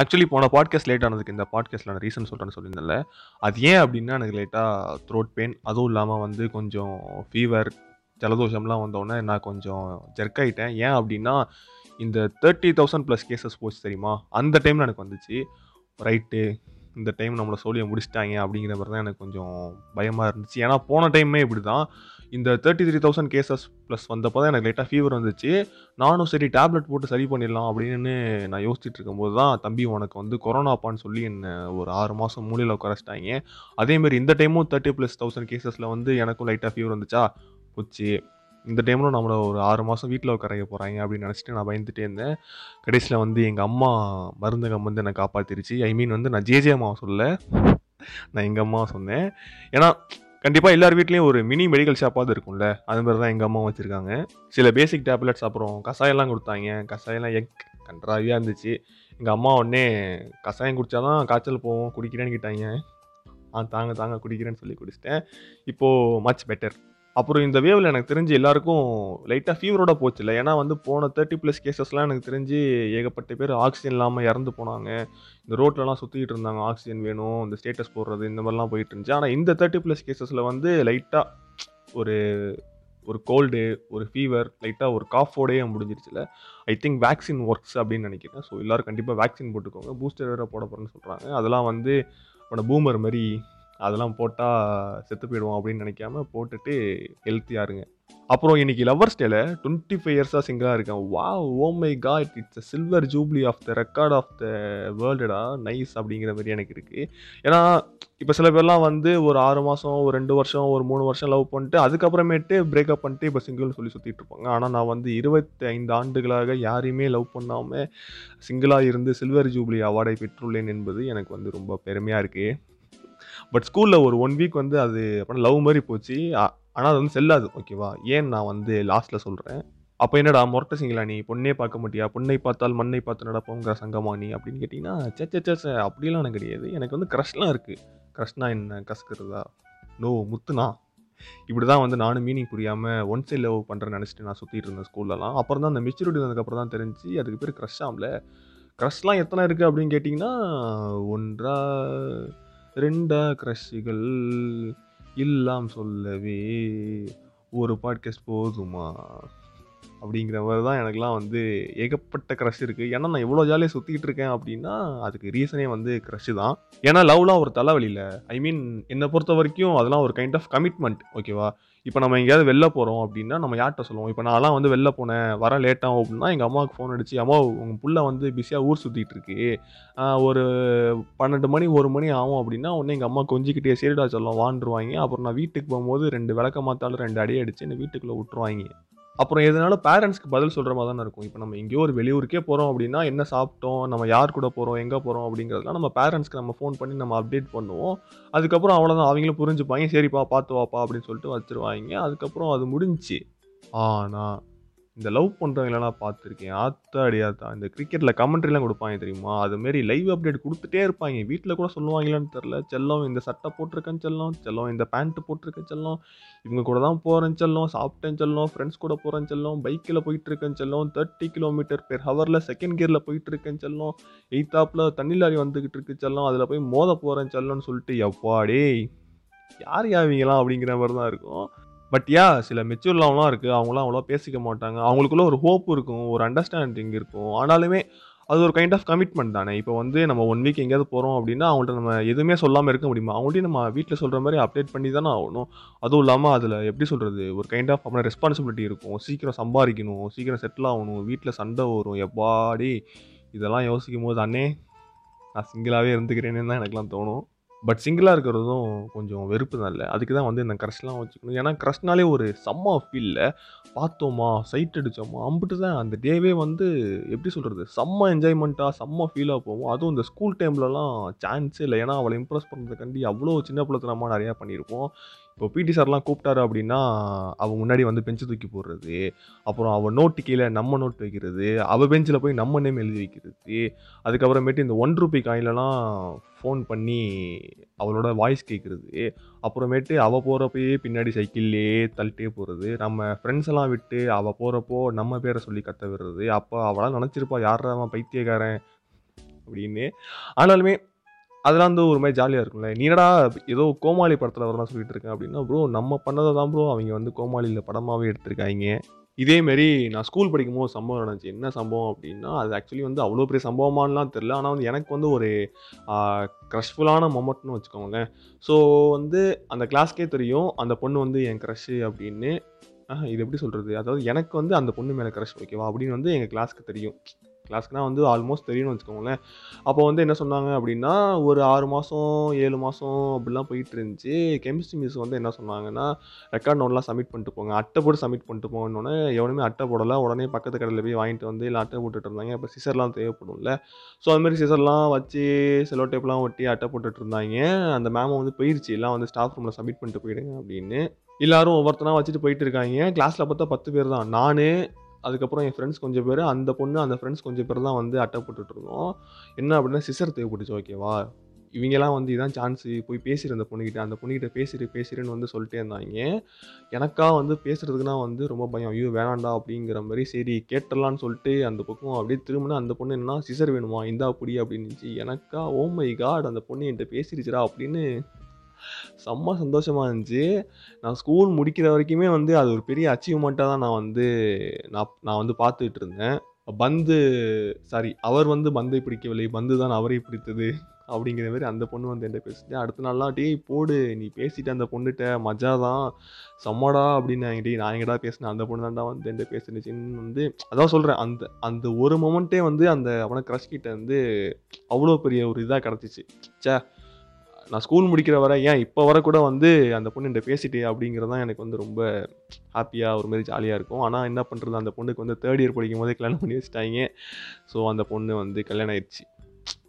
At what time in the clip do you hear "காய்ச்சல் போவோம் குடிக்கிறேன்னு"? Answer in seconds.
61.24-62.34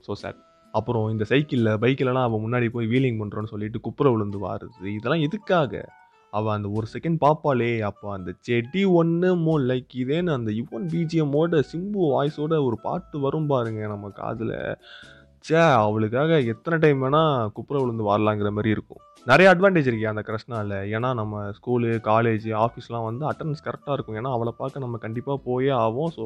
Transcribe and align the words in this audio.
so 0.08 0.14
sir 0.24 0.38
அப்புறம் 0.74 1.06
இந்த 1.14 1.26
சைக்கிளில் 1.32 1.72
பைக்கிலலாம் 1.84 2.28
அவள் 2.30 2.44
முன்னாடி 2.46 2.68
போய் 2.76 2.90
வீலிங் 2.94 3.22
பண்ணுறோன்னு 3.22 3.52
சொல்லிட்டு 3.54 3.80
குப்புற 3.88 4.08
விழுந்து 4.14 4.40
வாருது. 4.48 4.88
இதெல்லாம் 4.98 5.26
எதுக்காக? 5.28 5.84
அவள் 6.34 6.56
அந்த 6.56 6.70
ஒரு 6.78 6.88
செகண்ட் 6.94 7.20
பாப்பாளே 7.24 7.70
அப்போ 7.90 8.08
அந்த 8.16 8.30
செடி 8.48 8.82
ஒன்று 9.00 9.30
லைக் 9.70 9.94
இதேன்னு 10.04 10.32
அந்த 10.38 10.52
யுவன் 10.60 10.88
பிஜிஎம்மோட 10.94 11.62
சிம்பு 11.72 12.02
வாய்ஸோட 12.14 12.56
ஒரு 12.68 12.80
பாட்டு 12.88 13.20
வரும் 13.20 13.48
பாருங்க 13.54 13.82
நம்ம 13.94 14.12
காதில். 14.22 14.56
ச்சே 15.48 15.60
அவளுக்காக 15.82 16.38
எத்தனை 16.52 16.78
டைம் 16.84 17.04
வேணால் 17.04 17.52
குப்புற 17.58 17.76
விழுந்து 17.82 18.04
வாரலாங்கிற 18.08 18.50
மாதிரி 18.56 18.70
இருக்கும். 18.76 19.02
நிறைய 19.30 19.48
அட்வான்டேஜ் 19.52 19.88
இருக்கு 19.90 20.10
அந்த 20.12 20.22
கிருஷ்ணாவில் 20.30 20.74
ஏன்னா 20.96 21.10
நம்ம 21.20 21.44
ஸ்கூலு 21.58 21.90
காலேஜ் 22.08 22.48
ஆஃபீஸ்லாம் 22.64 23.06
வந்து 23.08 23.24
அட்டண்டன்ஸ் 23.30 23.64
கரெக்டாக 23.68 23.96
இருக்கும். 23.98 24.18
ஏன்னா 24.20 24.32
அவளை 24.38 24.54
பார்க்க 24.62 24.84
நம்ம 24.86 25.00
கண்டிப்பாக 25.06 25.38
போயே 25.48 25.72
ஆகும் 25.86 26.12
ஸோ 26.18 26.26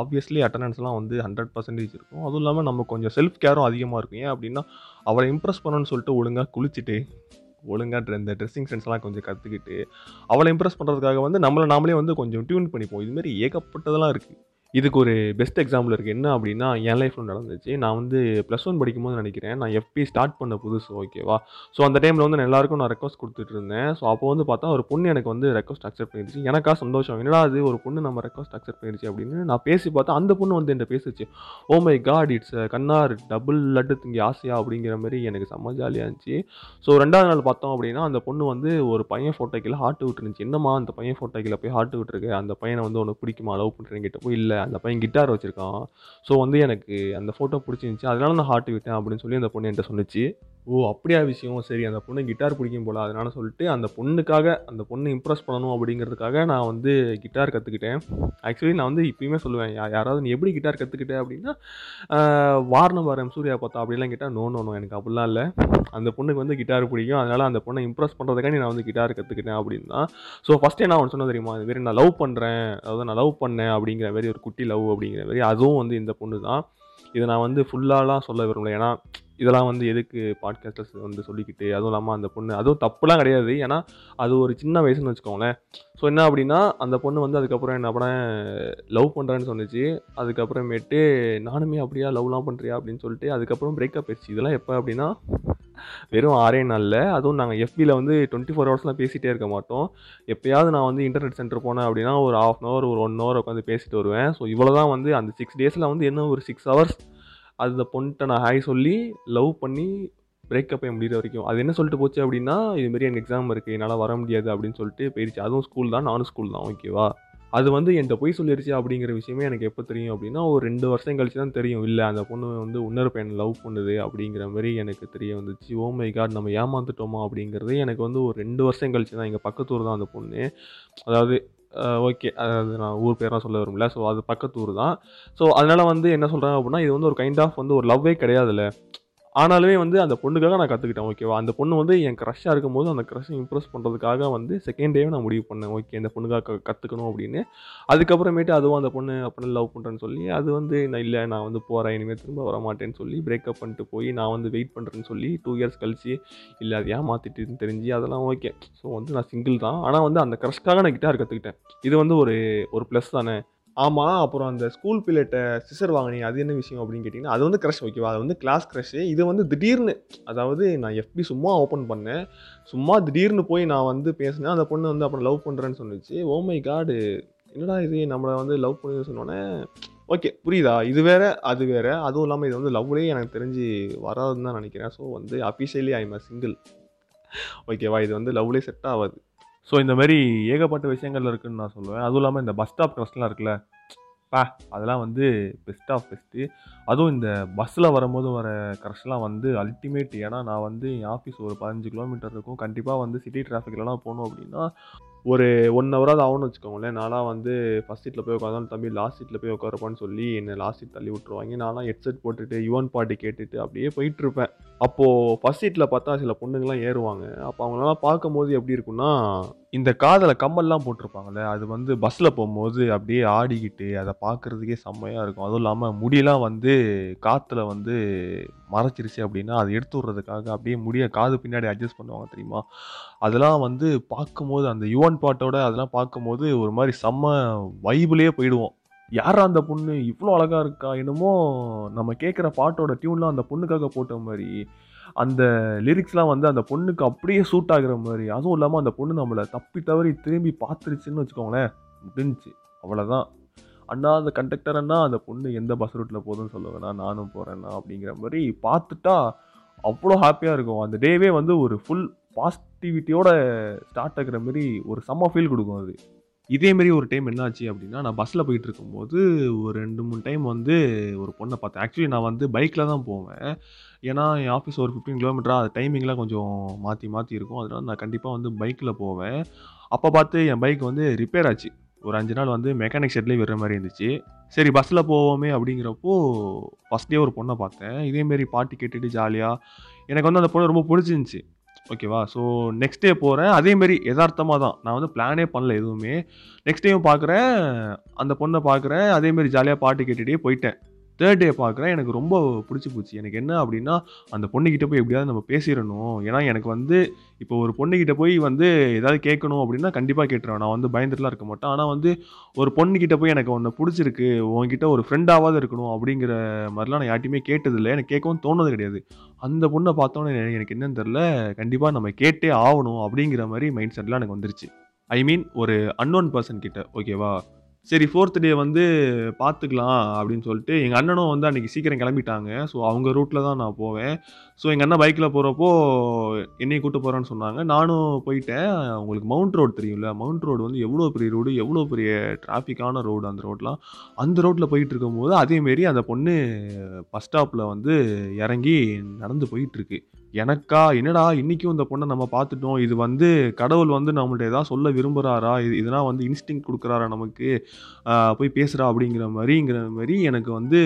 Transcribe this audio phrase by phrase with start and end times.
[0.00, 2.22] ஆப்வியஸ்லி அட்டண்டன்ஸ்லாம் வந்து ஹண்ட்ரட் பர்சன்டேஜ் இருக்கும்.
[2.26, 4.22] அதுவும் இல்லாமல் நம்ம கொஞ்சம் செல்ஃப் கேரும் அதிகமாக இருக்கும்.
[4.24, 4.64] ஏன் அப்படின்னா
[5.12, 6.98] அவளை இம்ப்ரெஸ் பண்ணணும்னு சொல்லிட்டு ஒழுங்காக குளிச்சுட்டு
[7.74, 9.78] ஒழுங்காக இந்த ட்ரெஸ்ஸிங் சென்ஸ்லாம் கொஞ்சம் கற்றுக்கிட்டு
[10.34, 13.04] அவளை இம்ப்ரெஸ் பண்ணுறதுக்காக வந்து நம்மளை நாமளே வந்து கொஞ்சம் டியூன் பண்ணிப்போம்.
[13.06, 14.40] இதுமாரி ஏகப்பட்டதெல்லாம் இருக்குது
[14.78, 17.72] இதுக்கு ஒரு பெஸ்ட் எக்ஸாம்பிள் இருக்குது என்ன அப்படின்னா என் லைஃப்பில் நடந்துச்சு.
[17.82, 18.18] நான் வந்து
[18.48, 21.36] ப்ளஸ் ஒன் படிக்கும்போது நினைக்கிறேன் நான் எஃபி ஸ்டார்ட் பண்ண புதுசு ஓகேவா
[21.76, 23.90] ஸோ அந்த டைமில் வந்து நான் எல்லாருக்கும் நான் ரெக்வஸ்ட் கொடுத்துட்டு இருந்தேன்.
[23.98, 26.42] ஸோ அப்போ வந்து பார்த்தா ஒரு பொண்ணு எனக்கு வந்து ரெக்வஸ்ட் அக்செப்ட் பண்ணிடுச்சு.
[26.50, 27.18] எனக்கா சந்தோஷம்.
[27.22, 30.72] என்னடா அது ஒரு பொண்ணு நம்ம ரெக்வஸ்ட் அக்செப்ட் பண்ணிடுச்சு அப்படின்னு நான் பேசி பார்த்தா அந்த பொண்ணு வந்து
[30.74, 31.26] என்கிட்ட பேசுச்சு.
[31.72, 34.56] ஓ மை காட் இட்ஸ் கண்ணார் டபுள் லட்டு திங்கி ஆசையா?
[34.62, 36.36] அப்படிங்கிற மாதிரி எனக்கு செம்ம ஜாலியாக இருந்துச்சு.
[36.86, 40.46] ஸோ ரெண்டாவது நாள் பார்த்தோம் அப்படின்னா அந்த பொண்ணு வந்து ஒரு பையன் ஃபோட்டோக்கில் ஹார்ட் விட்டுருந்துச்சு.
[40.48, 42.30] என்னம்மா அந்த பையன் ஃபோட்டோக்கில் போய் ஹார்ட் விட்டுருக்கு?
[42.42, 43.54] அந்த பையனை வந்து உனக்கு பிடிக்குமா?
[43.62, 45.80] லவ் பண்ணுறேன்னு கேட்டப்போ இல்லை அந்த பையன் கிட்டார் வச்சுருக்கான்.
[46.28, 48.10] ஸோ வந்து எனக்கு அந்த ஃபோட்டோ பிடிச்சிருந்துச்சி.
[48.14, 50.24] அதனால நான் ஹார்ட் விட்டேன் அப்படின்னு சொல்லி அந்த பொண்ணு என்கிட்ட சொன்னிச்சு.
[50.72, 51.56] ஓ அப்படியா விஷயம்?
[51.68, 52.98] சரி அந்த பொண்ணு கிட்டார் பிடிக்கும் போல.
[53.06, 56.92] அதனால சொல்லிட்டு அந்த பொண்ணுக்காக அந்த பொண்ணு இம்ப்ரெஸ் பண்ணணும் அப்படிங்கிறதுக்காக நான் வந்து
[57.24, 57.98] கிட்டார் கற்றுக்கிட்டேன்
[58.48, 61.52] ஆக்சுவலி நான் வந்து இப்பயுமே சொல்லுவேன் யாராவது நீ எப்படி கிட்டார் கற்றுக்கிட்டேன் அப்படின்னா
[62.74, 63.82] வாரணம் வாரம் சூர்யா பார்த்தா.
[63.82, 65.44] அப்படிலாம் கேட்டால் நோ நோ எனக்கு அப்படிலாம் இல்லை.
[65.98, 67.20] அந்த பொண்ணுக்கு வந்து கிட்டார் பிடிக்கும்.
[67.22, 70.00] அதனால அந்த பொண்ணை இம்ப்ரெஸ் பண்ணுறதுக்காண்டி நான் வந்து கிட்டார் கற்றுக்கிட்டேன் அப்படின்னா
[70.46, 71.52] ஸோ ஃபஸ்ட்டே நான் ஒன்று சொன்ன தெரியுமா?
[71.58, 73.72] இது மாரி நான் லவ் பண்ணுறேன் அதாவது நான் லவ் பண்ணேன்.
[73.76, 75.40] அப்படிங்கிற மாதிரி ஒரு குட்டி லவ் அப்படிங்கிற மாதிரி.
[75.52, 76.62] அதுவும் வந்து இந்த பொண்ணு தான்.
[77.12, 78.72] இதை நான் வந்து ஃபுல்லாலாம் சொல்ல விரும்பல.
[78.78, 78.88] ஏன்னா
[79.36, 83.52] இதெல்லாம் வந்து எதுக்கு பாட்காஸ்டர்ஸ் வந்து சொல்லிக்கிட்டு அதுவும் இல்லாமல் அந்த பொண்ணு அதுவும் தப்புலாம் கிடையாது.
[83.66, 83.78] ஏன்னா
[84.16, 85.56] அது ஒரு சின்ன வயசுன்னு வச்சுக்கோங்களேன்.
[85.98, 88.22] ஸோ என்ன அப்படின்னா அந்த பொண்ணு வந்து அதுக்கப்புறம் என்ன பண்ணேன்
[88.88, 89.84] லவ் பண்ணுறேன்னு சொன்னிச்சு.
[90.16, 91.00] அதுக்கப்புறமேட்டு
[91.48, 94.32] நானுமே அப்படியா லவ்லாம் பண்ணுறியா அப்படின்னு சொல்லிட்டு அதுக்கப்புறம் பிரேக்கப் ஆயிடுச்சு.
[94.34, 95.08] இதெல்லாம் எப்போ அப்படின்னா
[96.14, 96.98] வெறும் ஆறே நாளில்.
[97.16, 99.86] அதுவும் நாங்கள் எஃபியில் வந்து டுவெண்ட்டி ஃபோர் ஹவர்ஸ்லாம் பேசிகிட்டே இருக்க மாட்டோம்.
[100.34, 103.64] எப்பயாவது நான் வந்து இன்டர்நெட் சென்டர் போனேன் அப்படின்னா ஒரு ஆஃப் அன் ஹவர் ஒரு ஒன் ஹவர் உட்காந்து
[103.70, 104.30] பேசிட்டு வருவேன்.
[104.38, 106.98] ஸோ இவ்வளோ தான் வந்து அந்த சிக்ஸ் டேஸில் வந்து என்ன ஒரு சிக்ஸ் ஹவர்ஸ்
[107.64, 108.94] அந்த பொண்ணிட்ட நான் ஹாய் சொல்லி
[109.38, 109.88] லவ் பண்ணி
[110.44, 111.44] பிரேக்கப் முடிகிற வரைக்கும்.
[111.50, 115.40] அது என்ன சொல்லிட்டு போச்சு அப்படின்னா இதுமாரி எனக்கு எக்ஸாம் இருக்குது என்னால் வர முடியாது அப்படின்னு சொல்லிட்டு போயிடுச்சு.
[115.46, 116.06] அதுவும் ஸ்கூல் தான்.
[116.10, 116.64] நானும் ஸ்கூல் தான்.
[116.70, 117.06] ஓகேவா
[117.58, 121.38] அது வந்து என்கிட்ட போய் சொல்லிடுச்சு அப்படிங்கிற விஷயமே எனக்கு எப்போ தெரியும் அப்படின்னா ஒரு ரெண்டு வருஷம் கழிச்சு
[121.42, 121.84] தான் தெரியும்.
[121.88, 125.72] இல்லை அந்த பொண்ணு வந்து இன்னொரு பையனை லவ் பண்ணுது அப்படிங்கிற மாதிரி எனக்கு தெரிய வந்துச்சு.
[125.84, 129.28] ஓ மை காட் நம்ம ஏமாந்துட்டோமா அப்படிங்கிறது எனக்கு வந்து ஒரு ரெண்டு வருஷம் கழிச்சு தான்.
[129.30, 130.42] எங்கள் பக்கத்தூர் தான் அந்த பொண்ணு.
[131.08, 131.36] அதாவது
[132.08, 133.86] ஓகே அதாவது நான் ஊர் பேரெலாம் சொல்ல விரும்பல.
[133.94, 134.94] ஸோ அது பக்கத்தூர் தான்.
[135.38, 138.64] ஸோ அதனால் வந்து என்ன சொல்கிறாங்க அப்படின்னா இது வந்து ஒரு கைண்ட் ஆஃப் வந்து ஒரு லவ்வே கிடையாதுல்ல.
[139.34, 143.32] ஆனாலுமே வந்து அந்த பொண்ணுக்காக நான் கற்றுக்கிட்டேன் ஓகேவா அந்த பொண்ணு வந்து என் க்ரஷ்ஷாக இருக்கும்போது அந்த க்ரஷ்ஷை
[143.38, 147.40] இம்ப்ரெஸ் பண்ணுறதுக்காக வந்து செகண்ட் டேவே நான் முடிவு பண்ணேன் ஓகே இந்த பொண்ணுக்காக கற்றுக்கணும் அப்படின்னு.
[147.92, 151.96] அதுக்கப்புறமேட்டு அதுவும் அந்த பொண்ணு அப்படின்னு லவ் பண்ணுறேன்னு சொல்லி அது வந்து நான் இல்லை நான் வந்து போகிறேன்
[151.96, 155.80] இனிமேல் திரும்ப வர மாட்டேன்னு சொல்லி பிரேக்கப் பண்ணிட்டு போய் நான் வந்து வெயிட் பண்ணுறேன்னு சொல்லி டூ இயர்ஸ்
[155.82, 156.12] கழிச்சு
[156.64, 159.80] இல்லை அது ஏமாத்திட்டுன்னு தெரிஞ்சு அதெல்லாம் ஓகே ஸோ வந்து நான் சிங்கிள் தான்.
[159.88, 162.36] ஆனால் வந்து அந்த க்ரஷ்க்காக நான் கிட்டார் கற்றுக்கிட்டேன் இது வந்து ஒரு
[162.76, 163.36] ஒரு ப்ளஸ் தானே?
[163.76, 165.38] ஆமாம் அப்புறம் அந்த ஸ்கூல் பிள்ளைகிட்ட
[165.68, 169.00] சிசர் வாங்கினீங்க அது என்ன விஷயம் அப்படின்னு கேட்டிங்கன்னா அது வந்து க்ரஷ் ஓகேவா அது வந்து கிளாஸ் க்ரஷ்ஷு
[169.12, 172.22] இது வந்து திடீர்னு அதாவது நான் எஃபி சும்மா ஓப்பன் பண்ணேன்.
[172.72, 174.52] சும்மா திடீர்னு போய் நான் வந்து பேசினேன்.
[174.56, 176.16] அந்த பொண்ணு வந்து அப்புறம் லவ் பண்ணுறேன்னு சொன்னிச்சு.
[176.30, 176.96] ஓ oh மை காடு
[177.54, 177.98] என்னடா இது?
[178.14, 179.40] நம்மளை வந்து லவ் பண்ணி சொன்னோன்னே
[180.14, 180.76] ஓகே புரியுதா?
[180.92, 181.92] இது வேறு அது வேறு.
[182.06, 183.66] அதுவும் இல்லாமல் இது வந்து லவ்லேயே எனக்கு தெரிஞ்சு
[184.06, 184.92] வராதுன்னு தான் நினைக்கிறேன்.
[184.96, 186.54] ஸோ வந்து அஃபிஷியலி ஐ எம் சிங்கிள்
[187.70, 189.16] ஓகேவா இது வந்து லவ்லேயே செட் ஆகாது.
[189.68, 190.16] ஸோ இந்த மாதிரி
[190.54, 192.04] ஏகப்பட்ட விஷயங்கள் இருக்குன்னு நான் சொல்லுவேன்.
[192.06, 193.54] அதுவும் இல்லாமல் இந்த பஸ் ஸ்டாப் க்ரஷ்லாம் இருக்குல்ல.
[194.32, 194.42] பா
[194.74, 195.24] அதெல்லாம் வந்து
[195.66, 196.44] பெஸ்ட் ஆஃப் பெஸ்ட்டு
[196.90, 197.28] அதுவும் இந்த
[197.58, 198.48] பஸ்ஸில் வரும்போது வர
[198.84, 202.58] க்ரஷ்லாம் வந்து அல்டிமேட் ஏன்னா நான் வந்து என் ஆஃபீஸ் ஒரு பதினஞ்சு கிலோமீட்டர் இருக்கும்.
[202.62, 204.64] கண்டிப்பாக வந்து சிட்டி டிராஃபிக்லலாம் போகணும் அப்படின்னா
[205.32, 205.46] ஒரு
[205.78, 206.96] ஒன் ஹவராவது ஆகும்னு வச்சுக்கோங்களேன்.
[206.98, 207.52] நான்லாம் வந்து
[207.84, 211.58] ஃபஸ்ட் சீட்டில் போய் உட்காந்தாலும் தம்பி லாஸ்ட் சீட்டில் போய் உட்காரப்பான்னு சொல்லி என்னை லாஸ்ட் சீட் தள்ளி விட்ருவாங்க
[211.62, 214.52] நான்லாம் ஹெட்செட் போட்டுட்டு யுவன் பாட்டு கேட்டுட்டு அப்படியே போயிட்டுருப்பேன்.
[214.86, 217.24] அப்போது ஃபஸ்ட் சீட்டில் பார்த்தா சில பொண்ணுங்கள்லாம் ஏறுவாங்க.
[217.48, 219.12] அப்போ அவங்களெல்லாம் பார்க்கும்போது எப்படி இருக்குன்னா
[219.78, 225.46] இந்த காதில் கம்மல்லாம் போட்டிருப்பாங்கல்ல அது வந்து பஸ்ஸில் போகும்போது அப்படியே ஆடிக்கிட்டு அதை பார்க்குறதுக்கே செம்மையாக இருக்கும்.
[225.46, 226.74] அதுவும் இல்லாமல் முடியெல்லாம் வந்து
[227.26, 227.96] காற்றுல வந்து
[228.74, 232.60] மறைச்சிருச்சு அப்படின்னா அதை எடுத்து விட்றதுக்காக அப்படியே முடிய காது பின்னாடி அட்ஜஸ்ட் பண்ணுவாங்க தெரியுமா?
[233.26, 237.34] அதெல்லாம் வந்து பார்க்கும்போது அந்த யுவன் பாட்டோட அதெல்லாம் பார்க்கும்போது ஒரு மாதிரி செம்ம
[237.88, 238.74] வைபிளே போயிடுவோம்.
[239.12, 239.94] யாரா அந்த பொண்ணு?
[240.10, 240.90] இவ்வளோ அழகாக இருக்கா?
[241.00, 241.30] என்னமோ
[241.98, 244.48] நம்ம கேட்குற பாட்டோட டியூன்லாம் அந்த பொண்ணுக்காக போட்ட மாதிரி
[245.22, 245.42] அந்த
[245.86, 250.10] லிரிக்ஸ்லாம் வந்து அந்த பொண்ணுக்கு அப்படியே சூட் ஆகிற மாதிரி அதுவும் இல்லாமல் அந்த பொண்ணு நம்மளை தப்பி தவறி
[250.24, 251.72] திரும்பி பார்த்துருச்சுன்னு வச்சுக்கோங்களேன்.
[252.06, 252.50] முடிஞ்சு
[252.82, 253.26] அவ்வளோதான்
[253.92, 258.42] அண்ணா அந்த கண்டக்டர் அண்ணா அந்த பொண்ணு எந்த பஸ் ரூட்டில் போகுதுன்னு சொல்லுவேண்ணா நானும் போகிறேண்ணா அப்படிங்கிற மாதிரி
[258.66, 259.16] பார்த்துட்டா
[259.90, 260.82] அவ்வளோ ஹாப்பியாக இருக்கும்.
[260.84, 262.06] அந்த டேவே வந்து ஒரு ஃபுல்
[262.38, 263.28] பாசிட்டிவிட்டியோட
[263.88, 265.94] ஸ்டார்ட் ஆகிற மாதிரி ஒரு செம்ம ஃபீல் கொடுக்கும் அது.
[266.50, 269.18] இதேமாரி ஒரு டைம் என்னாச்சு அப்படின்னா நான் பஸ்ஸில் போயிட்டு இருக்கும்போது
[269.64, 270.74] ஒரு ரெண்டு மூணு டைம் வந்து
[271.22, 271.82] ஒரு பொண்ணை பார்த்தேன்.
[271.84, 273.46] ஆக்சுவலி நான் வந்து பைக்கில் தான் போவேன்.
[274.10, 276.52] ஏன்னா என் ஆஃபீஸ் ஒரு ஃபிஃப்டீன் கிலோமீட்டராக அது டைமிங்லாம் கொஞ்சம்
[276.86, 277.60] மாற்றி மாற்றி இருக்கும்.
[277.62, 279.40] அதனால நான் கண்டிப்பாக வந்து பைக்கில் போவேன்.
[279.96, 281.70] அப்போ பார்த்து என் பைக் வந்து ரிப்பேர் ஆச்சு.
[282.06, 284.08] ஒரு அஞ்சு நாள் வந்து மெக்கானிக் ஷெட்லேயே விடுற மாதிரி இருந்துச்சு.
[284.56, 286.12] சரி பஸ்ஸில் போவோமே அப்படிங்கிறப்போ
[286.88, 287.98] ஃபஸ்ட் டே ஒரு பொண்ணை பார்த்தேன்.
[288.10, 289.60] இதேமாரி பாட்டு கேட்டுட்டு ஜாலியாக
[290.12, 291.40] எனக்கு வந்து அந்த பொண்ணு ரொம்ப பிடிச்சிருந்துச்சி.
[291.92, 292.40] ஓகேவா ஸோ
[292.82, 294.76] நெக்ஸ்ட் டே போகிறேன் அதேமாரி யதார்த்தமாக தான்.
[294.84, 296.14] நான் வந்து பிளானே பண்ணல எதுவுமே.
[296.68, 297.50] நெக்ஸ்ட் டேயும் பார்க்குறேன்.
[298.22, 299.08] அந்த பொண்ணை பார்க்குறேன்.
[299.18, 300.78] அதேமாரி ஜாலியாக பாட்டு கேட்டுகிட்டே போயிட்டேன்.
[301.18, 301.92] தேர்ட் டே பார்க்குறேன்.
[301.94, 303.18] எனக்கு ரொம்ப பிடிச்சி போச்சு.
[303.18, 303.94] எனக்கு என்ன அப்படின்னா
[304.30, 306.16] அந்த பொண்ணுக்கிட்ட போய் எப்படியாவது நம்ம பேசிடணும்.
[306.28, 306.98] ஏன்னா எனக்கு வந்து
[307.38, 308.66] இப்போ ஒரு பொண்ணுக்கிட்ட போய் வந்து
[308.96, 310.62] ஏதாவது கேட்கணும் அப்படின்னா கண்டிப்பாக கேட்டுருவேன்.
[310.64, 311.70] நான் வந்து பயந்துட்டுலாம் இருக்க மாட்டேன்.
[311.70, 312.12] ஆனால் வந்து
[312.54, 316.32] ஒரு பொண்ணுக்கிட்ட போய் எனக்கு ஒன்று பிடிச்சிருக்கு உன்கிட்ட ஒரு ஃப்ரெண்டாவது இருக்கணும் அப்படிங்கிற
[316.76, 317.92] மாதிரிலாம் நான் யார்ட்டையுமே கேட்டதில்லை.
[317.96, 319.00] எனக்கு கேட்கவும் தோணுது கிடையாது.
[319.36, 321.20] அந்த பொண்ணை பார்த்தோன்னே எனக்கு என்னன்னு தெரில
[321.54, 324.68] கண்டிப்பாக நம்ம கேட்டே ஆகணும் அப்படிங்கிற மாதிரி மைண்ட் செட்லாம் எனக்கு வந்துருச்சு.
[325.06, 327.32] ஐ மீன் ஒரு அன்னோன் பர்சன் கிட்ட ஓகேவா
[327.90, 328.82] சரி ஃபோர்த் டே வந்து
[329.40, 332.50] பார்த்துக்கலாம் அப்படின்னு சொல்லிட்டு எங்கள் அண்ணனும் வந்து அன்றைக்கி சீக்கிரம் கிளம்பிட்டாங்க.
[332.70, 334.14] ஸோ அவங்க ரூட்டில் தான் நான் போவேன்.
[334.60, 335.68] ஸோ எங்கள் அண்ணன் பைக்கில் போகிறப்போ
[336.64, 337.60] என்னையும் கூட்டு போகிறேன்னு சொன்னாங்க.
[337.72, 338.70] நானும் போயிட்டேன்.
[339.02, 342.10] உங்களுக்கு மவுண்ட் ரோடு தெரியும்ல மவுண்ட் ரோடு வந்து எவ்வளோ பெரிய ரோடு எவ்வளோ பெரிய
[342.46, 343.78] டிராஃபிக்கான ரோடு அந்த ரோட்லாம்
[344.24, 346.34] அந்த ரோட்டில் போயிட்டு இருக்கும்போது அதேமாரி அந்த பொண்ணு
[347.14, 347.94] பஸ் ஸ்டாப்பில் வந்து
[348.44, 348.76] இறங்கி
[349.22, 349.98] நடந்து போயிட்டுருக்கு
[350.34, 352.78] எனக்கா என்னடா இன்றைக்கும் இந்த பொண்ணை நம்ம பார்த்துட்டோம்.
[352.84, 353.28] இது வந்து
[353.60, 357.50] கடவுள் வந்து நம்மள்ட்ட ஏதாவது சொல்ல விரும்புகிறாரா இது இதெல்லாம் வந்து இன்ஸ்டிங் கொடுக்குறாரா நமக்கு?
[358.38, 360.80] போய் பேசுகிறா அப்படிங்கிற மாதிரிங்கிற மாதிரி எனக்கு வந்து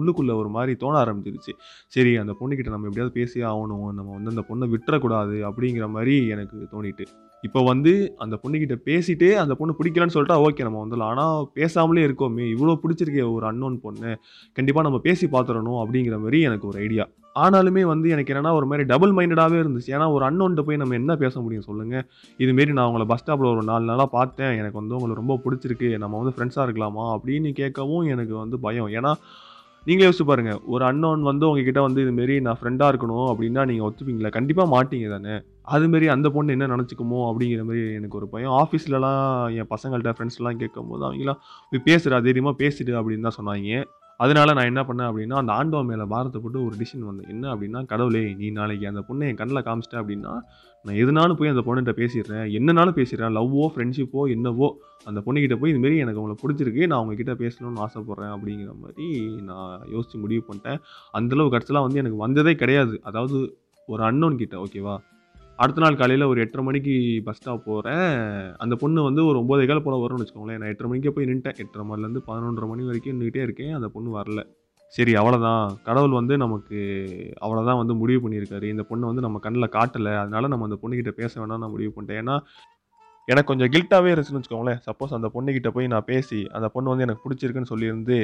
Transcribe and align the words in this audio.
உள்ளுக்குள்ளே 0.00 0.36
ஒரு 0.42 0.50
மாதிரி 0.56 0.74
தோண 0.82 0.96
ஆரம்பிச்சிருச்சு. 1.04 1.54
சரி 1.96 2.12
அந்த 2.24 2.34
பொண்ணுக்கிட்ட 2.40 2.76
நம்ம 2.76 2.88
எப்படியாவது 2.90 3.18
பேசியே 3.20 3.46
ஆகணும். 3.54 3.88
நம்ம 3.98 4.10
வந்து 4.18 4.34
அந்த 4.34 4.44
பொண்ணை 4.50 4.68
விட்டுறக்கூடாது 4.74 5.38
அப்படிங்கிற 5.50 5.88
மாதிரி 5.96 6.16
எனக்கு 6.36 6.58
தோணிட்டு. 6.74 7.06
இப்போ 7.46 7.60
வந்து 7.70 7.92
அந்த 8.22 8.34
பொண்ணுக்கிட்ட 8.42 8.76
பேசிட்டு 8.88 9.28
அந்த 9.42 9.54
பொண்ணு 9.60 9.78
பிடிக்கலன்னு 9.78 10.14
சொல்லிட்டா 10.16 10.36
ஓகே 10.46 10.66
நம்ம 10.66 10.80
வந்துடலாம். 10.84 11.12
ஆனால் 11.14 11.46
பேசாமலே 11.58 12.04
இருக்கோமே. 12.08 12.44
இவ்வளோ 12.54 12.74
பிடிச்சிருக்கே 12.82 13.24
ஒரு 13.36 13.46
அன்னோன் 13.50 13.78
பொண்ணு. 13.86 14.12
கண்டிப்பாக 14.58 14.86
நம்ம 14.88 15.00
பேசி 15.08 15.26
பார்த்துடணும் 15.36 15.80
அப்படிங்கிற 15.84 16.18
மாதிரி 16.24 16.40
எனக்கு 16.50 16.68
ஒரு 16.72 16.80
ஐடியா 16.86 17.06
ஆனாலுமே 17.42 17.82
வந்து 17.90 18.06
எனக்கு 18.14 18.32
என்னென்னா 18.32 18.52
ஒரு 18.58 18.66
மாதிரி 18.70 18.84
டபுள் 18.92 19.12
மைண்டடாகவே 19.16 19.58
இருந்துச்சு. 19.62 19.90
ஏன்னா 19.96 20.06
ஒரு 20.14 20.24
அன்னோன்ட்டு 20.28 20.64
போய் 20.68 20.80
நம்ம 20.82 20.94
என்ன 20.94 21.12
பேச 21.16 21.34
முடியும் 21.40 21.66
சொல்லுங்கள் 21.68 22.04
இதுமாரி 22.44 22.72
நான் 22.78 22.88
உங்களை 22.90 23.06
பஸ் 23.12 23.22
ஸ்டாப்பில் 23.22 23.52
ஒரு 23.52 23.62
நாலு 23.70 23.84
நாளாக 23.90 24.08
பார்த்தேன் 24.16 24.56
எனக்கு 24.60 24.80
வந்து 24.80 24.96
உங்களை 24.98 25.14
ரொம்ப 25.20 25.36
பிடிச்சிருக்கு. 25.44 25.90
நம்ம 26.04 26.18
வந்து 26.22 26.34
ஃப்ரெண்ட்ஸாக 26.36 26.66
இருக்கலாமா 26.66 27.04
அப்படின்னு 27.16 27.50
கேட்கவும் 27.60 28.08
எனக்கு 28.14 28.34
வந்து 28.42 28.58
பயம். 28.66 28.90
ஏன்னா 28.98 29.12
நீங்களே 29.86 30.06
யோசிச்சு 30.08 30.24
பாருங்க. 30.24 30.52
ஒரு 30.64 30.84
அன்னோன் 30.84 31.22
வந்து 31.22 31.44
உங்ககிட்ட 31.48 31.80
வந்து 31.80 32.00
இதுமாரி 32.04 32.34
நான் 32.46 32.58
ஃப்ரெண்டாக 32.60 32.92
இருக்கணும் 32.92 33.28
அப்படின்னா 33.32 33.62
நீங்கள் 33.70 33.86
ஒத்துப்பீங்களா? 33.86 34.30
கண்டிப்பாக 34.30 34.68
மாட்டீங்க 34.74 35.08
தானே. 35.08 35.34
அதுமாரி 35.74 36.06
அந்த 36.06 36.28
பொண்ணு 36.30 36.52
என்ன 36.52 36.66
நினச்சிக்குமோ 36.74 37.20
அப்படிங்கிற 37.30 37.62
மாதிரி 37.64 37.94
எனக்கு 37.94 38.16
ஒரு 38.16 38.28
பயம். 38.28 38.54
ஆஃபீஸ்லலாம் 38.62 39.22
என் 39.58 39.70
பசங்கள்கிட்ட 39.74 40.12
ஃப்ரெண்ட்ஸ்லாம் 40.16 40.60
கேட்கும்போது 40.62 41.04
அவங்களாம் 41.08 41.40
போய் 41.70 41.86
பேசுகிறா 41.88 42.18
தைரியமாக 42.26 42.56
பேசிட்டு 42.64 42.98
அப்படின்னு 43.00 43.26
தான் 43.28 43.38
சொன்னாங்க. 43.40 43.82
அதனால 44.22 44.52
நான் 44.56 44.68
என்ன 44.70 44.82
பண்ணேன் 44.88 45.08
அப்படின்னா 45.10 45.36
அந்த 45.42 45.52
ஆண்டவன் 45.58 45.88
மேலே 45.90 46.04
பாரத்தை 46.12 46.38
போட்டு 46.40 46.58
ஒரு 46.66 46.74
டிசிஷன் 46.80 47.06
வந்தேன். 47.08 47.28
என்ன 47.34 47.44
அப்படின்னா 47.52 47.80
கடவுளே 47.92 48.22
நீ 48.40 48.46
நாளைக்கு 48.58 48.86
அந்த 48.90 49.02
பொண்ணை 49.08 49.26
என் 49.30 49.38
கண்ணில் 49.40 49.64
காமிச்சிட்டேன் 49.68 50.02
அப்படின்னா 50.02 50.32
நான் 50.84 50.98
எதுனாலும் 51.02 51.38
போய் 51.38 51.52
அந்த 51.52 51.62
பொண்ணுகிட்ட 51.66 51.92
பேசிடுறேன். 52.00 52.44
என்னனாலும் 52.58 52.96
பேசிடுறேன். 52.98 53.34
லவ்வோ 53.38 53.64
ஃப்ரெண்ட்ஷிப்போ 53.74 54.22
என்னவோ 54.34 54.68
அந்த 55.10 55.20
பொண்ணுக்கிட்ட 55.26 55.56
போய் 55.60 55.72
இதுமாரி 55.74 55.98
எனக்கு 56.04 56.20
உங்களை 56.22 56.36
பிடிச்சிருக்கு 56.42 56.88
நான் 56.90 57.00
அவங்கக்கிட்ட 57.00 57.34
பேசணும்னு 57.44 57.82
ஆசைப்பட்றேன் 57.86 58.34
அப்படிங்கிற 58.36 58.72
மாதிரி 58.82 59.08
நான் 59.50 59.86
யோசித்து 59.94 60.22
முடிவு 60.24 60.44
பண்ணிட்டேன். 60.48 60.80
அந்தளவு 61.20 61.54
கடைசிலாம் 61.54 61.86
வந்து 61.86 62.02
எனக்கு 62.02 62.20
வந்ததே 62.26 62.54
கிடையாது. 62.64 62.96
அதாவது 63.10 63.38
ஒரு 63.88 64.02
அன்னோன் 64.10 64.40
கிட்ட 64.42 64.56
ஓகேவா 64.64 64.96
அடுத்த 65.60 65.80
நாள் 65.80 65.96
காலையில் 65.96 66.24
ஒரு 66.24 66.40
எட்டரை 66.40 66.62
மணிக்கு 66.64 66.94
பஸ் 67.24 67.36
ஸ்டாப் 67.36 67.64
போகிறேன் 67.64 68.04
அந்த 68.56 68.74
பொண்ணு 68.74 69.00
வந்து 69.02 69.22
ஒரு 69.26 69.38
ஒம்பதே 69.38 69.64
கால் 69.66 69.82
போல 69.82 69.96
வரும்னு 70.02 70.22
வச்சுக்கோங்களேன். 70.22 70.60
நான் 70.60 70.70
எட்டரை 70.72 70.88
மணிக்கே 70.88 71.10
போய் 71.10 71.24
நின்ட்டேன் 71.24 71.58
எட்டரை 71.62 71.84
மணிலேருந்து 71.88 72.20
பதினொன்றரை 72.26 72.68
மணி 72.68 72.84
வரைக்கும் 72.84 73.20
நின்றுட்டே 73.20 73.42
இருக்கேன். 73.42 73.72
அந்த 73.72 73.88
பொண்ணு 73.88 74.10
வரல. 74.18 74.42
சரி 74.92 75.12
அவ்வளோதான் 75.12 75.66
கடவுள் 75.82 76.10
வந்து 76.10 76.36
நமக்கு 76.36 76.78
அவ்வளோதான் 77.40 77.76
வந்து 77.76 77.94
முடிவு 77.94 78.20
பண்ணியிருக்காரு. 78.24 78.62
இந்த 78.62 78.84
பொண்ணை 78.88 79.08
வந்து 79.10 79.20
நம்ம 79.20 79.38
கண்ணில் 79.38 79.74
காட்டலை. 79.76 80.12
அதனால 80.16 80.46
நம்ம 80.46 80.68
அந்த 80.70 80.78
பொண்ணுக்கிட்ட 80.82 81.10
பேச 81.10 81.32
வேணாம் 81.40 81.62
நான் 81.62 81.70
முடிவு 81.70 81.92
பண்ணிட்டேன். 81.96 82.20
ஏன்னா 82.22 82.36
எனக்கு 83.32 83.50
கொஞ்சம் 83.50 83.70
கில்ட்டாகவே 83.74 84.10
இருந்துச்சுன்னு 84.12 84.40
வச்சுக்கோங்களேன். 84.40 84.80
சப்போஸ் 84.88 85.16
அந்த 85.18 85.30
பொண்ணுக்கிட்ட 85.34 85.70
போய் 85.76 85.92
நான் 85.94 86.08
பேசி 86.12 86.40
அந்த 86.58 86.68
பொண்ணு 86.74 86.92
வந்து 86.92 87.06
எனக்கு 87.06 87.24
பிடிச்சிருக்குன்னு 87.24 87.72
சொல்லியிருந்து 87.72 88.18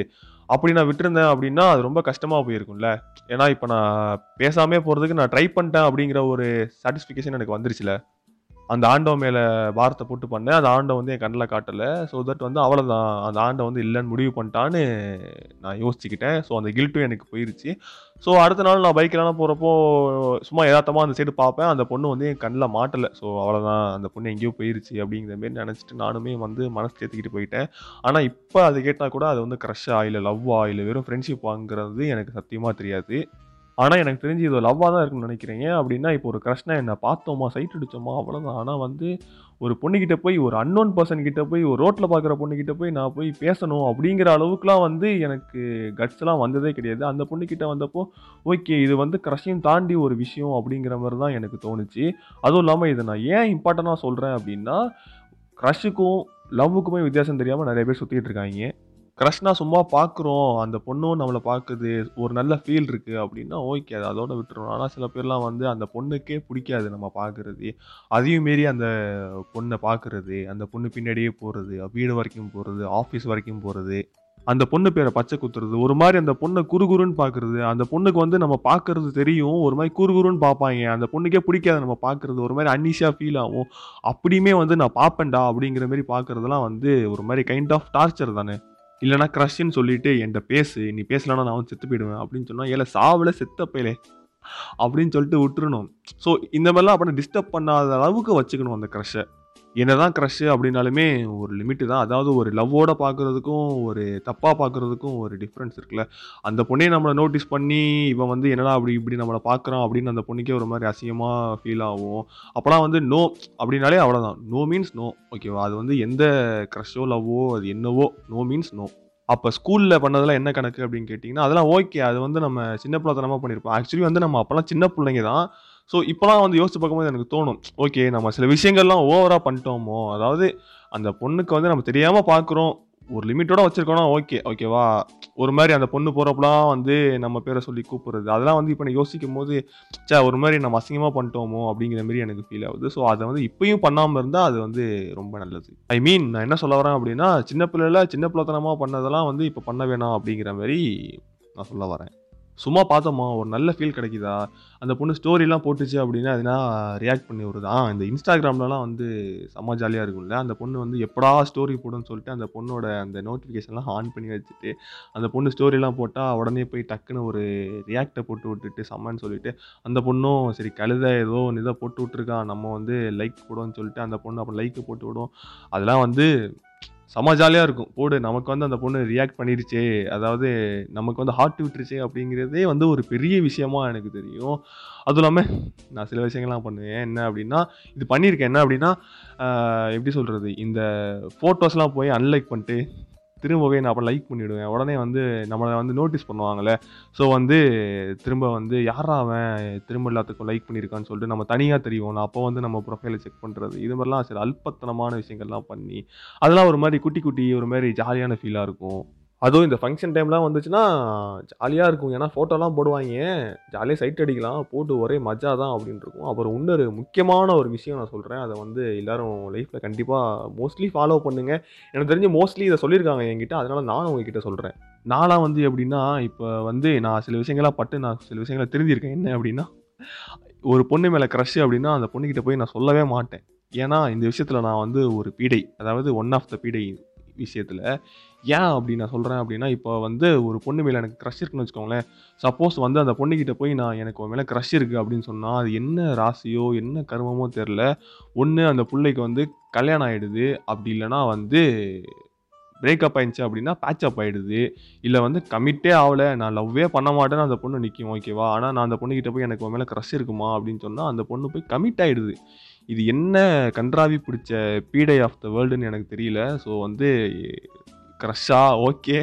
அப்படி 0.55 0.73
நான் 0.77 0.89
விட்டுருந்தேன் 0.89 1.31
அப்படின்னா 1.33 1.65
அது 1.73 1.87
ரொம்ப 1.87 2.01
கஷ்டமாக 2.09 2.45
போயிருக்கும்ல. 2.47 2.91
ஏன்னா 3.33 3.47
இப்போ 3.55 3.67
நான் 3.75 4.21
பேசாமே 4.43 4.79
போகிறதுக்கு 4.87 5.19
நான் 5.21 5.33
ட்ரை 5.35 5.45
பண்ணிட்டேன் 5.57 5.87
அப்படிங்கிற 5.89 6.21
ஒரு 6.33 6.47
சாட்டிஸ்ஃபிகேஷன் 6.83 7.37
எனக்கு 7.39 7.57
வந்துருச்சுல. 7.57 7.93
அந்த 8.73 8.85
ஆண்டவன் 8.93 9.21
மேலே 9.23 9.41
வாரத்தை 9.77 10.03
போட்டு 10.07 10.27
பண்ணேன். 10.31 10.57
அந்த 10.59 10.69
ஆண்டவன் 10.77 10.99
வந்து 11.01 11.13
என் 11.13 11.21
கண்ணில் 11.23 11.51
காட்டலை. 11.53 11.87
ஸோ 12.11 12.23
தட் 12.29 12.43
வந்து 12.47 12.59
அவ்வளோதான் 12.63 13.07
அந்த 13.27 13.39
ஆண்டை 13.45 13.65
வந்து 13.67 13.83
இல்லைன்னு 13.85 14.11
முடிவு 14.13 14.31
பண்ணிட்டான்னு 14.37 14.81
நான் 15.63 15.79
யோசிச்சுக்கிட்டேன். 15.83 16.37
ஸோ 16.47 16.51
அந்த 16.59 16.71
கில்ட்டும் 16.77 17.05
எனக்கு 17.07 17.25
போயிருச்சு. 17.33 17.71
ஸோ 18.25 18.29
அடுத்த 18.43 18.65
நாள் 18.67 18.83
நான் 18.85 18.97
பைக்கிலலாம் 18.99 19.39
போகிறப்போ 19.41 19.71
சும்மா 20.49 20.63
யதார்த்தமாக 20.67 21.05
அந்த 21.07 21.17
சைடு 21.19 21.33
பார்ப்பேன். 21.41 21.71
அந்த 21.73 21.83
பொண்ணு 21.91 22.13
வந்து 22.13 22.27
என் 22.31 22.43
கண்ணில் 22.43 22.73
மாட்டலை. 22.77 23.09
ஸோ 23.19 23.25
அவ்வளோதான் 23.43 23.83
அந்த 23.97 24.09
பொண்ணு 24.13 24.31
எங்கேயோ 24.33 24.53
போயிருச்சு 24.59 24.93
அப்படிங்கிற 25.03 25.39
மாரி 25.41 25.55
நினச்சிட்டு 25.61 26.01
நானுமே 26.03 26.35
வந்து 26.45 26.63
மனசு 26.77 26.95
சேர்த்துக்கிட்டு 26.99 27.35
போயிட்டேன். 27.37 27.67
ஆனால் 28.07 28.27
இப்போ 28.31 28.61
அது 28.69 28.87
கேட்டால் 28.87 29.15
கூட 29.17 29.27
அது 29.33 29.41
வந்து 29.47 29.63
க்ரஷ்ஷா 29.65 29.99
இல்லை 30.09 30.21
லவ்வா 30.29 30.61
இல்லை 30.73 30.85
வெறும் 30.89 31.07
ஃப்ரெண்ட்ஷிப் 31.09 31.49
வாங்குறது 31.51 32.05
எனக்கு 32.15 32.37
சத்தியமாக 32.39 32.79
தெரியாது. 32.81 33.19
ஆனால் 33.77 34.01
எனக்கு 34.03 34.21
தெரிஞ்சு 34.21 34.43
இது 34.47 34.59
லவ்வாக 34.65 34.89
தான் 34.93 35.01
இருக்குன்னு 35.03 35.27
நினைக்கிறேன். 35.27 35.59
ஏன் 35.65 35.75
அப்படின்னா 35.79 36.09
இப்போ 36.15 36.27
ஒரு 36.31 36.39
க்ரஷ்னா 36.45 36.75
என்ன 36.81 36.93
பார்த்தோமா 37.03 37.47
சைட் 37.55 37.75
அடித்தோமா 37.77 38.13
அவ்வளோதான் 38.19 38.57
ஆனால் 38.61 38.79
வந்து 38.85 39.07
ஒரு 39.65 39.73
பொண்ணுக்கிட்ட 39.81 40.15
போய் 40.23 40.37
ஒரு 40.45 40.55
அன்னோன் 40.61 40.93
பர்சன் 40.97 41.23
கிட்ட 41.27 41.41
போய் 41.51 41.63
ஒரு 41.71 41.79
ரோட்டில் 41.83 42.09
பார்க்குற 42.13 42.33
பொண்ணுக்கிட்ட 42.41 42.73
போய் 42.79 42.95
நான் 42.97 43.13
போய் 43.17 43.29
பேசணும் 43.43 43.85
அப்படிங்கிற 43.89 44.29
அளவுக்குலாம் 44.37 44.81
வந்து 44.85 45.09
எனக்கு 45.27 45.61
கட்ஸ்லாம் 45.99 46.41
வந்ததே 46.43 46.71
கிடையாது. 46.77 47.03
அந்த 47.11 47.25
பொண்ணுக்கிட்ட 47.31 47.67
வந்தப்போ 47.73 48.03
ஓகே 48.53 48.77
இது 48.85 48.95
வந்து 49.03 49.19
க்ரஷையும் 49.27 49.63
தாண்டி 49.67 49.97
ஒரு 50.05 50.17
விஷயம் 50.23 50.55
அப்படிங்கிற 50.59 50.97
மாதிரி 51.03 51.19
தான் 51.23 51.37
எனக்கு 51.39 51.59
தோணுச்சு. 51.67 52.05
அதுவும் 52.45 52.63
இல்லாமல் 52.65 52.91
இதை 52.95 53.05
நான் 53.11 53.25
ஏன் 53.37 53.49
இம்பார்ட்டண்ட்டாக 53.55 54.03
சொல்கிறேன் 54.05 54.35
அப்படின்னா 54.39 54.79
க்ரஷுக்கும் 55.59 56.19
லவ்வுக்குமே 56.59 56.99
வித்தியாசம் 57.05 57.41
தெரியாமல் 57.43 57.69
நிறைய 57.71 57.85
பேர் 57.87 58.01
சுற்றிட்டு 58.01 58.29
இருக்காங்க. 58.29 58.67
கிரஷ்னா 59.17 59.51
சும்மா 59.59 59.79
பார்க்குறோம் 59.93 60.49
அந்த 60.63 60.77
பொண்ணும் 60.87 61.17
நம்மளை 61.19 61.39
பார்க்குது 61.47 61.91
ஒரு 62.23 62.33
நல்ல 62.33 62.55
ஃபீல் 62.55 62.89
இருக்குது 62.91 63.17
அப்படின்னா 63.23 63.57
ஓகே 63.69 63.95
அது 63.99 64.05
அதோட 64.11 64.31
விட்டுரும் 64.39 64.69
ஆனால் 64.73 64.91
சில 64.95 65.05
பேர்லாம் 65.15 65.45
வந்து 65.45 65.63
அந்த 65.67 65.85
பொண்ணுக்கே 65.93 66.37
பிடிக்காது 66.49 66.87
நம்ம 66.89 67.07
பார்க்குறது 67.15 67.69
அதையும் 68.07 68.45
மீறி 68.47 68.65
அந்த 68.65 68.87
பொண்ணை 69.55 69.79
பார்க்குறது 69.87 70.37
அந்த 70.53 70.65
பொண்ணு 70.73 70.93
பின்னாடியே 70.97 71.31
போகிறது 71.41 71.89
வீடு 71.97 72.13
வரைக்கும் 72.13 72.53
போகிறது 72.53 72.85
ஆஃபீஸ் 72.99 73.27
வரைக்கும் 73.27 73.63
போகிறது 73.65 73.99
அந்த 74.47 74.63
பொண்ணு 74.65 74.89
பேரை 74.93 75.11
பச்சை 75.11 75.35
குத்துறது 75.37 75.75
ஒரு 75.85 75.95
மாதிரி 75.95 76.17
அந்த 76.21 76.33
பொண்ணை 76.41 76.61
குறுகுறுன்னு 76.73 77.15
பார்க்குறது 77.23 77.59
அந்த 77.71 77.83
பொண்ணுக்கு 77.91 78.19
வந்து 78.23 78.37
நம்ம 78.43 78.55
பார்க்குறது 78.69 79.09
தெரியும் 79.11 79.57
ஒரு 79.65 79.75
மாதிரி 79.75 79.91
குறுகுறுன்னு 79.99 80.43
பார்ப்பாங்க 80.45 80.93
அந்த 80.93 81.07
பொண்ணுக்கே 81.13 81.41
பிடிக்காது 81.47 81.83
நம்ம 81.83 81.97
பார்க்குறது 82.07 82.45
ஒரு 82.47 82.53
மாதிரி 82.53 82.71
அன்னிஷாக 82.75 83.11
ஃபீல் 83.17 83.39
ஆகும். 83.43 83.67
அப்படியுமே 84.11 84.55
வந்து 84.61 84.75
நான் 84.75 84.97
பார்ப்பேன்டா 85.01 85.43
அப்படிங்கிற 85.49 85.87
மாதிரி 85.91 86.05
பார்க்குறதுலாம் 86.13 86.65
வந்து 86.69 86.91
ஒரு 87.11 87.23
மாதிரி 87.23 87.43
கைண்ட் 87.53 87.73
ஆஃப் 87.73 87.91
டார்ச்சர் 87.97 88.37
தானே. 88.39 88.57
இல்லைனா 89.01 89.27
க்ரஷ்ன்னு 89.33 89.69
சொல்லிட்டு 89.69 90.11
என்கிட்ட 90.17 90.41
பேசு 90.45 90.81
நீ 90.91 91.01
பேசலன்னா 91.09 91.43
நான் 91.43 91.57
வந்து 91.57 91.71
செத்து 91.71 91.87
போயிடுவேன் 91.87 92.21
அப்படின்னு 92.21 92.47
சொன்னால் 92.47 92.69
ஏல 92.69 92.85
சாவில் 92.93 93.37
செத்தப்பையிலே 93.37 93.93
அப்படின்னு 94.79 95.13
சொல்லிட்டு 95.13 95.39
விட்டுருணும் 95.41 95.87
ஸோ 96.25 96.29
இந்த 96.51 96.69
மாதிரிலாம் 96.71 96.95
அப்படின்னு 96.95 97.19
டிஸ்டர்ப் 97.19 97.53
பண்ணாத 97.53 97.93
அளவுக்கு 97.97 98.33
வச்சுக்கணும் 98.39 98.77
அந்த 98.77 98.87
க்ரஷ்ஷை 98.93 99.23
என்னதான் 99.81 100.13
க்ரஷ்ஷு 100.17 100.45
அப்படின்னாலுமே 100.53 101.05
ஒரு 101.41 101.51
லிமிட்டு 101.59 101.85
தான். 101.91 102.03
அதாவது 102.05 102.29
ஒரு 102.39 102.49
லவ்வோட 102.59 102.91
பார்க்குறதுக்கும் 103.01 103.67
ஒரு 103.87 104.03
தப்பாக 104.29 104.53
பார்க்குறதுக்கும் 104.61 105.15
ஒரு 105.23 105.33
டிஃப்ரென்ஸ் 105.43 105.77
இருக்குல்ல. 105.79 106.05
அந்த 106.49 106.63
பொண்ணே 106.69 106.87
நம்மளை 106.95 107.13
நோட்டீஸ் 107.21 107.47
பண்ணி 107.53 107.81
இவன் 108.13 108.31
வந்து 108.33 108.49
என்னடா 108.53 108.75
அப்படி 108.77 108.95
இப்படி 108.99 109.19
நம்மளை 109.21 109.41
பார்க்குறான் 109.49 109.83
அப்படின்னு 109.85 110.13
அந்த 110.13 110.23
பொண்ணுக்கே 110.29 110.57
ஒரு 110.59 110.69
மாதிரி 110.71 110.89
அசிங்கமாக 110.91 111.57
ஃபீல் 111.61 111.85
ஆகும். 111.89 112.21
அப்போலாம் 112.57 112.85
வந்து 112.87 113.01
நோ 113.13 113.21
அப்படின்னாலே 113.61 113.99
அவ்வளோதான் 114.05 114.39
நோ 114.53 114.63
மீன்ஸ் 114.71 114.93
நோ 115.01 115.09
ஓகேவா 115.35 115.65
அது 115.67 115.75
வந்து 115.81 115.95
எந்த 116.07 116.23
க்ரஷ்ஷோ 116.75 117.05
லவ்வோ 117.13 117.41
அது 117.57 117.67
என்னவோ 117.75 118.07
நோ 118.33 118.41
மீன்ஸ் 118.51 118.73
நோ 118.79 118.87
அப்போ 119.29 119.47
ஸ்கூலில் 119.55 120.01
பண்ணதெல்லாம் 120.03 120.37
என்ன 120.39 120.49
கணக்கு 120.57 120.83
அப்படின்னு 120.83 121.09
கேட்டிங்கன்னா 121.09 121.45
அதெல்லாம் 121.45 121.69
ஓகே 121.71 121.99
அது 122.09 122.17
வந்து 122.25 122.39
நம்ம 122.45 122.67
சின்ன 122.83 122.95
பிள்ளைத்தனமாக 122.99 123.39
பண்ணியிருப்போம் 123.41 123.75
ஆக்சுவலி 123.77 124.05
வந்து 124.05 124.21
நம்ம 124.23 124.39
அப்போல்லாம் 124.41 124.69
சின்ன 124.71 124.85
பிள்ளைங்க 124.95 125.23
தான் 125.23 125.43
ஸோ 125.91 125.99
இப்போலாம் 126.11 126.43
வந்து 126.45 126.59
யோசிச்சு 126.61 126.79
பார்க்கும்போது 126.79 127.11
எனக்கு 127.11 127.33
தோணும் 127.35 127.59
ஓகே 127.85 128.03
நம்ம 128.15 128.31
சில 128.37 128.47
விஷயங்கள்லாம் 128.55 129.05
ஓவராக 129.11 129.41
பண்ணிட்டோமோ 129.45 130.01
அதாவது 130.15 130.47
அந்த 130.91 131.09
பொண்ணுக்கு 131.21 131.57
வந்து 131.57 131.71
நம்ம 131.71 131.85
தெரியாமல் 131.91 132.29
பார்க்குறோம் 132.33 132.73
ஒரு 133.09 133.25
லிமிட்டோட 133.29 133.61
வச்சுருக்கோன்னா 133.65 134.05
ஓகே 134.15 134.37
ஓகேவா 134.49 134.81
ஒரு 135.41 135.51
மாதிரி 135.57 135.71
அந்த 135.75 135.87
பொண்ணு 135.93 136.09
போகிறப்பலாம் 136.17 136.65
வந்து 136.71 136.95
நம்ம 137.23 137.39
பேரை 137.45 137.61
சொல்லி 137.67 137.83
கூப்பிடுறது. 137.83 138.27
அதெல்லாம் 138.35 138.57
வந்து 138.59 138.73
இப்போ 138.73 138.85
நான் 138.87 138.97
யோசிக்கும் 138.99 139.37
போது 139.37 139.53
சே 140.09 140.19
ஒரு 140.29 140.37
மாதிரி 140.41 140.57
நம்ம 140.65 140.81
அசிங்கமாக 140.81 141.13
பண்ணிட்டோமோ 141.17 141.61
அப்படிங்கிற 141.71 142.03
மாதிரி 142.07 142.25
எனக்கு 142.25 142.45
ஃபீல் 142.47 142.67
ஆகுது. 142.69 142.91
ஸோ 142.95 143.01
அதை 143.11 143.23
வந்து 143.29 143.43
இப்பயும் 143.49 143.83
பண்ணாமல் 143.85 144.21
இருந்தால் 144.21 144.49
அது 144.49 144.59
வந்து 144.65 144.85
ரொம்ப 145.21 145.33
நல்லது. 145.43 145.71
ஐ 145.95 145.99
மீன் 146.07 146.27
நான் 146.33 146.45
என்ன 146.47 146.59
சொல்ல 146.63 146.81
வரேன் 146.81 146.97
அப்படின்னா 146.99 147.29
சின்ன 147.51 147.65
பிள்ளைல 147.73 148.05
சின்ன 148.15 148.27
பிள்ளைத்தனமாக 148.33 148.77
பண்ணதெல்லாம் 148.83 149.29
வந்து 149.31 149.45
இப்போ 149.51 149.63
பண்ண 149.69 149.85
வேணாம் 149.91 150.17
அப்படிங்கிற 150.19 150.51
மாதிரி 150.61 150.79
நான் 151.55 151.71
சொல்ல 151.73 151.85
வரேன். 151.95 152.13
சும்மா 152.59 152.81
பார்த்தோமா 152.91 153.25
ஒரு 153.39 153.49
நல்ல 153.53 153.69
ஃபீல் 153.75 153.95
கிடைக்குதா? 153.97 154.35
அந்த 154.81 154.93
பொண்ணு 154.99 155.17
ஸ்டோரிலாம் 155.19 155.63
போட்டுச்சு 155.65 155.97
அப்படின்னா 156.03 156.31
அதுனா 156.35 156.55
ரியாக்ட் 157.03 157.27
பண்ணி 157.29 157.43
வருது? 157.47 157.67
ஆ 157.73 157.77
இந்த 157.93 158.03
இன்ஸ்டாகிராம்லலாம் 158.11 158.83
வந்து 158.85 159.07
செம்ம 159.53 159.75
ஜாலியாக 159.81 160.05
இருக்கும்ல. 160.05 160.35
அந்த 160.43 160.53
பொண்ணு 160.61 160.77
வந்து 160.83 160.97
எப்படா 161.07 161.31
ஸ்டோரி 161.49 161.75
போடுன்னு 161.83 162.09
சொல்லிட்டு 162.09 162.35
அந்த 162.35 162.47
பொண்ணோட 162.55 162.85
அந்த 163.05 163.21
நோட்டிஃபிகேஷன்லாம் 163.29 163.91
ஆன் 163.95 164.11
பண்ணி 164.15 164.29
வச்சுட்டு 164.35 164.71
அந்த 165.17 165.29
பொண்ணு 165.35 165.53
ஸ்டோரிலாம் 165.55 165.99
போட்டால் 166.01 166.37
உடனே 166.41 166.65
போய் 166.73 166.87
டக்குன்னு 166.91 167.25
ஒரு 167.29 167.43
ரியாக்டை 167.91 168.23
போட்டு 168.29 168.49
விட்டுட்டு 168.51 168.87
செம்மன்னு 168.91 169.23
சொல்லிட்டு 169.25 169.51
அந்த 169.89 169.99
பொண்ணும் 170.07 170.45
சரி 170.59 170.73
கழுத 170.81 171.05
ஏதோ 171.23 171.41
ஒன்று 171.49 171.63
இதை 171.65 171.75
போட்டு 171.83 172.01
விட்ருக்கான் 172.03 172.49
நம்ம 172.53 172.71
வந்து 172.77 172.97
லைக் 173.21 173.47
போடுவோம்னு 173.49 173.77
சொல்லிட்டு 173.81 174.05
அந்த 174.07 174.19
பொண்ணு 174.25 174.41
அப்புறம் 174.43 174.59
லைக்கு 174.61 174.83
போட்டு 174.89 175.07
விடும் 175.09 175.31
அதெல்லாம் 175.75 176.03
வந்து 176.05 176.27
செம 177.13 177.33
ஜாலியாக 177.39 177.67
இருக்கும். 177.67 177.89
போடு 177.97 178.15
நமக்கு 178.25 178.51
வந்து 178.53 178.67
அந்த 178.67 178.77
பொண்ணு 178.81 178.99
ரியாக்ட் 179.11 179.37
பண்ணிருச்சே 179.39 179.83
அதாவது 180.15 180.49
நமக்கு 180.97 181.21
வந்து 181.23 181.35
ஹார்ட் 181.37 181.61
விட்டுருச்சே 181.63 181.99
அப்படிங்கிறதே 182.05 182.63
வந்து 182.71 182.85
ஒரு 182.93 183.03
பெரிய 183.11 183.35
விஷயமா 183.47 183.81
எனக்கு 183.91 184.09
தெரியும். 184.19 184.57
அதுவும் 185.07 185.21
இல்லாமல் 185.21 185.49
நான் 185.95 186.09
சில 186.11 186.25
விஷயங்கள்லாம் 186.27 186.65
பண்ணுவேன். 186.67 186.99
என்ன 187.07 187.19
அப்படின்னா 187.29 187.59
இது 187.97 188.07
பண்ணியிருக்கேன். 188.13 188.49
என்ன 188.51 188.63
அப்படின்னா 188.65 188.91
எப்படி 189.97 190.13
சொல்கிறது 190.19 190.49
இந்த 190.65 190.81
ஃபோட்டோஸ்லாம் 191.37 191.95
போய் 191.97 192.15
அன்லைக் 192.17 192.51
பண்ணிட்டு 192.53 192.77
திரும்பவே 193.41 193.79
நான் 193.79 193.91
அப்புறம் 193.91 194.09
லைக் 194.09 194.29
பண்ணிவிடுவேன் 194.29 194.71
உடனே 194.73 194.95
வந்து 194.97 195.21
நம்மளை 195.51 195.75
வந்து 195.81 195.93
நோட்டீஸ் 195.93 196.27
பண்ணுவாங்கள்ல 196.29 196.73
ஸோ 197.17 197.25
வந்து 197.35 197.57
திரும்ப 198.23 198.51
வந்து 198.51 198.77
யாரா 198.83 199.17
அவன்? 199.23 199.49
திரும்ப 199.89 200.11
எல்லாத்துக்கும் 200.11 200.49
லைக் 200.51 200.67
பண்ணியிருக்கான்னு 200.67 201.09
சொல்லிட்டு 201.09 201.31
நம்ம 201.33 201.45
தனியாக 201.53 201.85
தெரியும் 201.87 202.15
நான் 202.17 202.27
அப்போ 202.27 202.43
வந்து 202.43 202.65
நம்ம 202.65 202.83
ப்ரொஃபைலை 202.87 203.19
செக் 203.25 203.43
பண்ணுறது 203.45 203.77
இது 203.85 203.95
மாதிரிலாம் 203.95 204.27
சில 204.29 204.43
அல்பத்தனமான 204.45 205.19
விஷயங்கள்லாம் 205.23 205.69
பண்ணி 205.71 205.99
அதெல்லாம் 206.41 206.71
ஒரு 206.71 206.77
மாதிரி 206.77 206.99
குட்டி 207.05 207.19
குட்டி 207.19 207.47
ஒரு 207.53 207.69
மாதிரி 207.73 207.89
ஜாலியான 208.01 208.37
ஃபீலாக 208.41 208.67
இருக்கும். 208.69 209.01
அதுவும் 209.45 209.65
இந்த 209.67 209.77
ஃபங்க்ஷன் 209.81 210.13
டைம்லாம் 210.15 210.45
வந்துச்சுன்னா 210.45 210.81
ஜாலியாக 211.49 211.89
இருக்கும். 211.89 212.13
ஏன்னா 212.17 212.27
ஃபோட்டோலாம் 212.35 212.75
போடுவாங்க. 212.77 213.17
ஜாலியாக 213.73 213.97
சைட் 214.01 214.21
அடிக்கலாம். 214.23 214.61
போட்டு 214.71 214.93
ஒரே 215.03 215.17
மஜா 215.27 215.51
தான் 215.61 215.73
அப்படின்னு 215.73 216.01
இருக்கும். 216.05 216.27
அப்புறம் 216.31 216.53
இன்னொரு 216.59 216.85
முக்கியமான 216.99 217.55
ஒரு 217.59 217.69
விஷயம் 217.75 217.99
நான் 217.99 218.11
சொல்கிறேன் 218.13 218.41
அதை 218.45 218.55
வந்து 218.63 218.83
எல்லாரும் 219.01 219.35
லைஃப்பில் 219.55 219.83
கண்டிப்பாக 219.85 220.47
மோஸ்ட்லி 220.59 220.87
ஃபாலோ 220.93 221.17
பண்ணுங்கள் 221.25 221.59
எனக்கு 221.93 222.11
தெரிஞ்சு 222.11 222.31
மோஸ்ட்லி 222.37 222.65
இதை 222.69 222.77
சொல்லியிருக்காங்க 222.83 223.25
என்கிட்ட. 223.31 223.55
அதனால 223.61 223.83
நானும் 223.91 224.09
உங்ககிட்ட 224.13 224.41
சொல்கிறேன் 224.47 224.75
நானாக 225.13 225.43
வந்து 225.45 225.61
எப்படின்னா 225.69 226.01
இப்போ 226.29 226.47
வந்து 226.69 226.91
நான் 227.07 227.25
சில 227.27 227.37
விஷயங்களாக 227.43 227.75
பட்டு 227.81 227.99
நான் 228.05 228.23
சில 228.29 228.39
விஷயங்களை 228.43 228.69
தெரிஞ்சிருக்கேன் 228.75 229.15
என்ன 229.17 229.35
அப்படின்னா 229.37 229.65
ஒரு 230.73 230.85
பொண்ணு 230.93 231.11
மேலே 231.15 231.27
க்ரஷ் 231.33 231.57
அப்படின்னா 231.65 231.91
அந்த 231.97 232.09
பொண்ணுக்கிட்ட 232.13 232.43
போய் 232.47 232.59
நான் 232.61 232.73
சொல்லவே 232.75 233.03
மாட்டேன். 233.13 233.43
ஏன்னா 233.73 233.99
இந்த 234.15 234.25
விஷயத்தில் 234.31 234.65
நான் 234.67 234.81
வந்து 234.85 235.03
ஒரு 235.19 235.29
பீடை 235.41 235.61
அதாவது 235.81 236.09
ஒன் 236.21 236.35
ஆஃப் 236.37 236.49
த 236.53 236.57
பீடை 236.63 236.81
விஷயத்தில் 237.43 237.81
ஏன் 238.43 238.67
அப்படி 238.73 238.95
நான் 238.99 239.11
சொல்கிறேன் 239.13 239.39
அப்படின்னா 239.41 239.67
இப்போ 239.75 239.91
வந்து 239.99 240.27
ஒரு 240.47 240.57
பொண்ணு 240.65 240.83
மேலே 240.85 240.99
எனக்கு 241.01 241.17
க்ரஷ் 241.21 241.39
இருக்குன்னு 241.41 241.63
வச்சுக்கோங்களேன். 241.63 242.05
சப்போஸ் 242.41 242.75
வந்து 242.83 243.01
அந்த 243.03 243.13
பொண்ணுக்கிட்ட 243.19 243.53
போய் 243.61 243.73
நான் 243.81 243.99
எனக்கு 244.03 244.21
உன் 244.23 244.31
மேலே 244.33 244.45
க்ரஷ் 244.51 244.73
இருக்குது 244.77 245.01
அப்படின்னு 245.01 245.27
சொன்னால் 245.29 245.57
அது 245.61 245.71
என்ன 245.79 246.07
ராசியோ 246.21 246.65
என்ன 246.81 247.03
கர்மமோ 247.11 247.47
தெரில 247.57 247.81
ஒன்று 248.35 248.63
அந்த 248.71 248.85
பிள்ளைக்கு 248.91 249.21
வந்து 249.21 249.45
கல்யாணம் 249.77 250.07
ஆகிடுது 250.07 250.47
அப்படி 250.71 250.91
இல்லைன்னா 250.95 251.19
வந்து 251.33 251.61
பிரேக்கப் 252.81 253.15
ஆயிடுச்சு 253.19 253.43
அப்படின்னா 253.45 253.73
பேச்சப் 253.83 254.19
ஆகிடுது 254.21 254.59
இல்லை 255.03 255.19
வந்து 255.25 255.39
கமிட்டே 255.53 255.91
ஆகலை 256.01 256.27
நான் 256.41 256.57
லவ்வே 256.57 256.85
பண்ண 256.95 257.09
மாட்டேன்னு 257.11 257.47
அந்த 257.47 257.57
பொண்ணு 257.63 257.83
நிற்கும் 257.85 258.11
ஓகேவா 258.15 258.47
ஆனால் 258.55 258.73
நான் 258.75 258.87
அந்த 258.87 258.97
பொண்ணுக்கிட்ட 259.01 259.31
போய் 259.33 259.47
எனக்கு 259.47 259.65
உன் 259.65 259.73
மேலே 259.75 259.87
க்ரஷ் 259.91 260.13
இருக்குமா 260.13 260.49
அப்படின்னு 260.57 260.83
சொன்னால் 260.85 261.09
அந்த 261.11 261.23
பொண்ணு 261.23 261.51
போய் 261.53 261.69
கமிட் 261.73 262.03
ஆகிடுது 262.05 262.35
இது 262.89 263.01
என்ன 263.05 263.37
கன்றாவி 263.77 264.17
பிடிச்ச 264.27 264.51
பீடை 264.91 265.17
ஆஃப் 265.25 265.39
த 265.39 265.49
வேர்ல்டுன்னு 265.55 265.89
எனக்கு 265.89 266.07
தெரியல. 266.13 266.41
ஸோ 266.65 266.69
வந்து 266.79 267.09
க்ரஷ்ஷா 268.23 268.61
ஓகே 268.87 269.17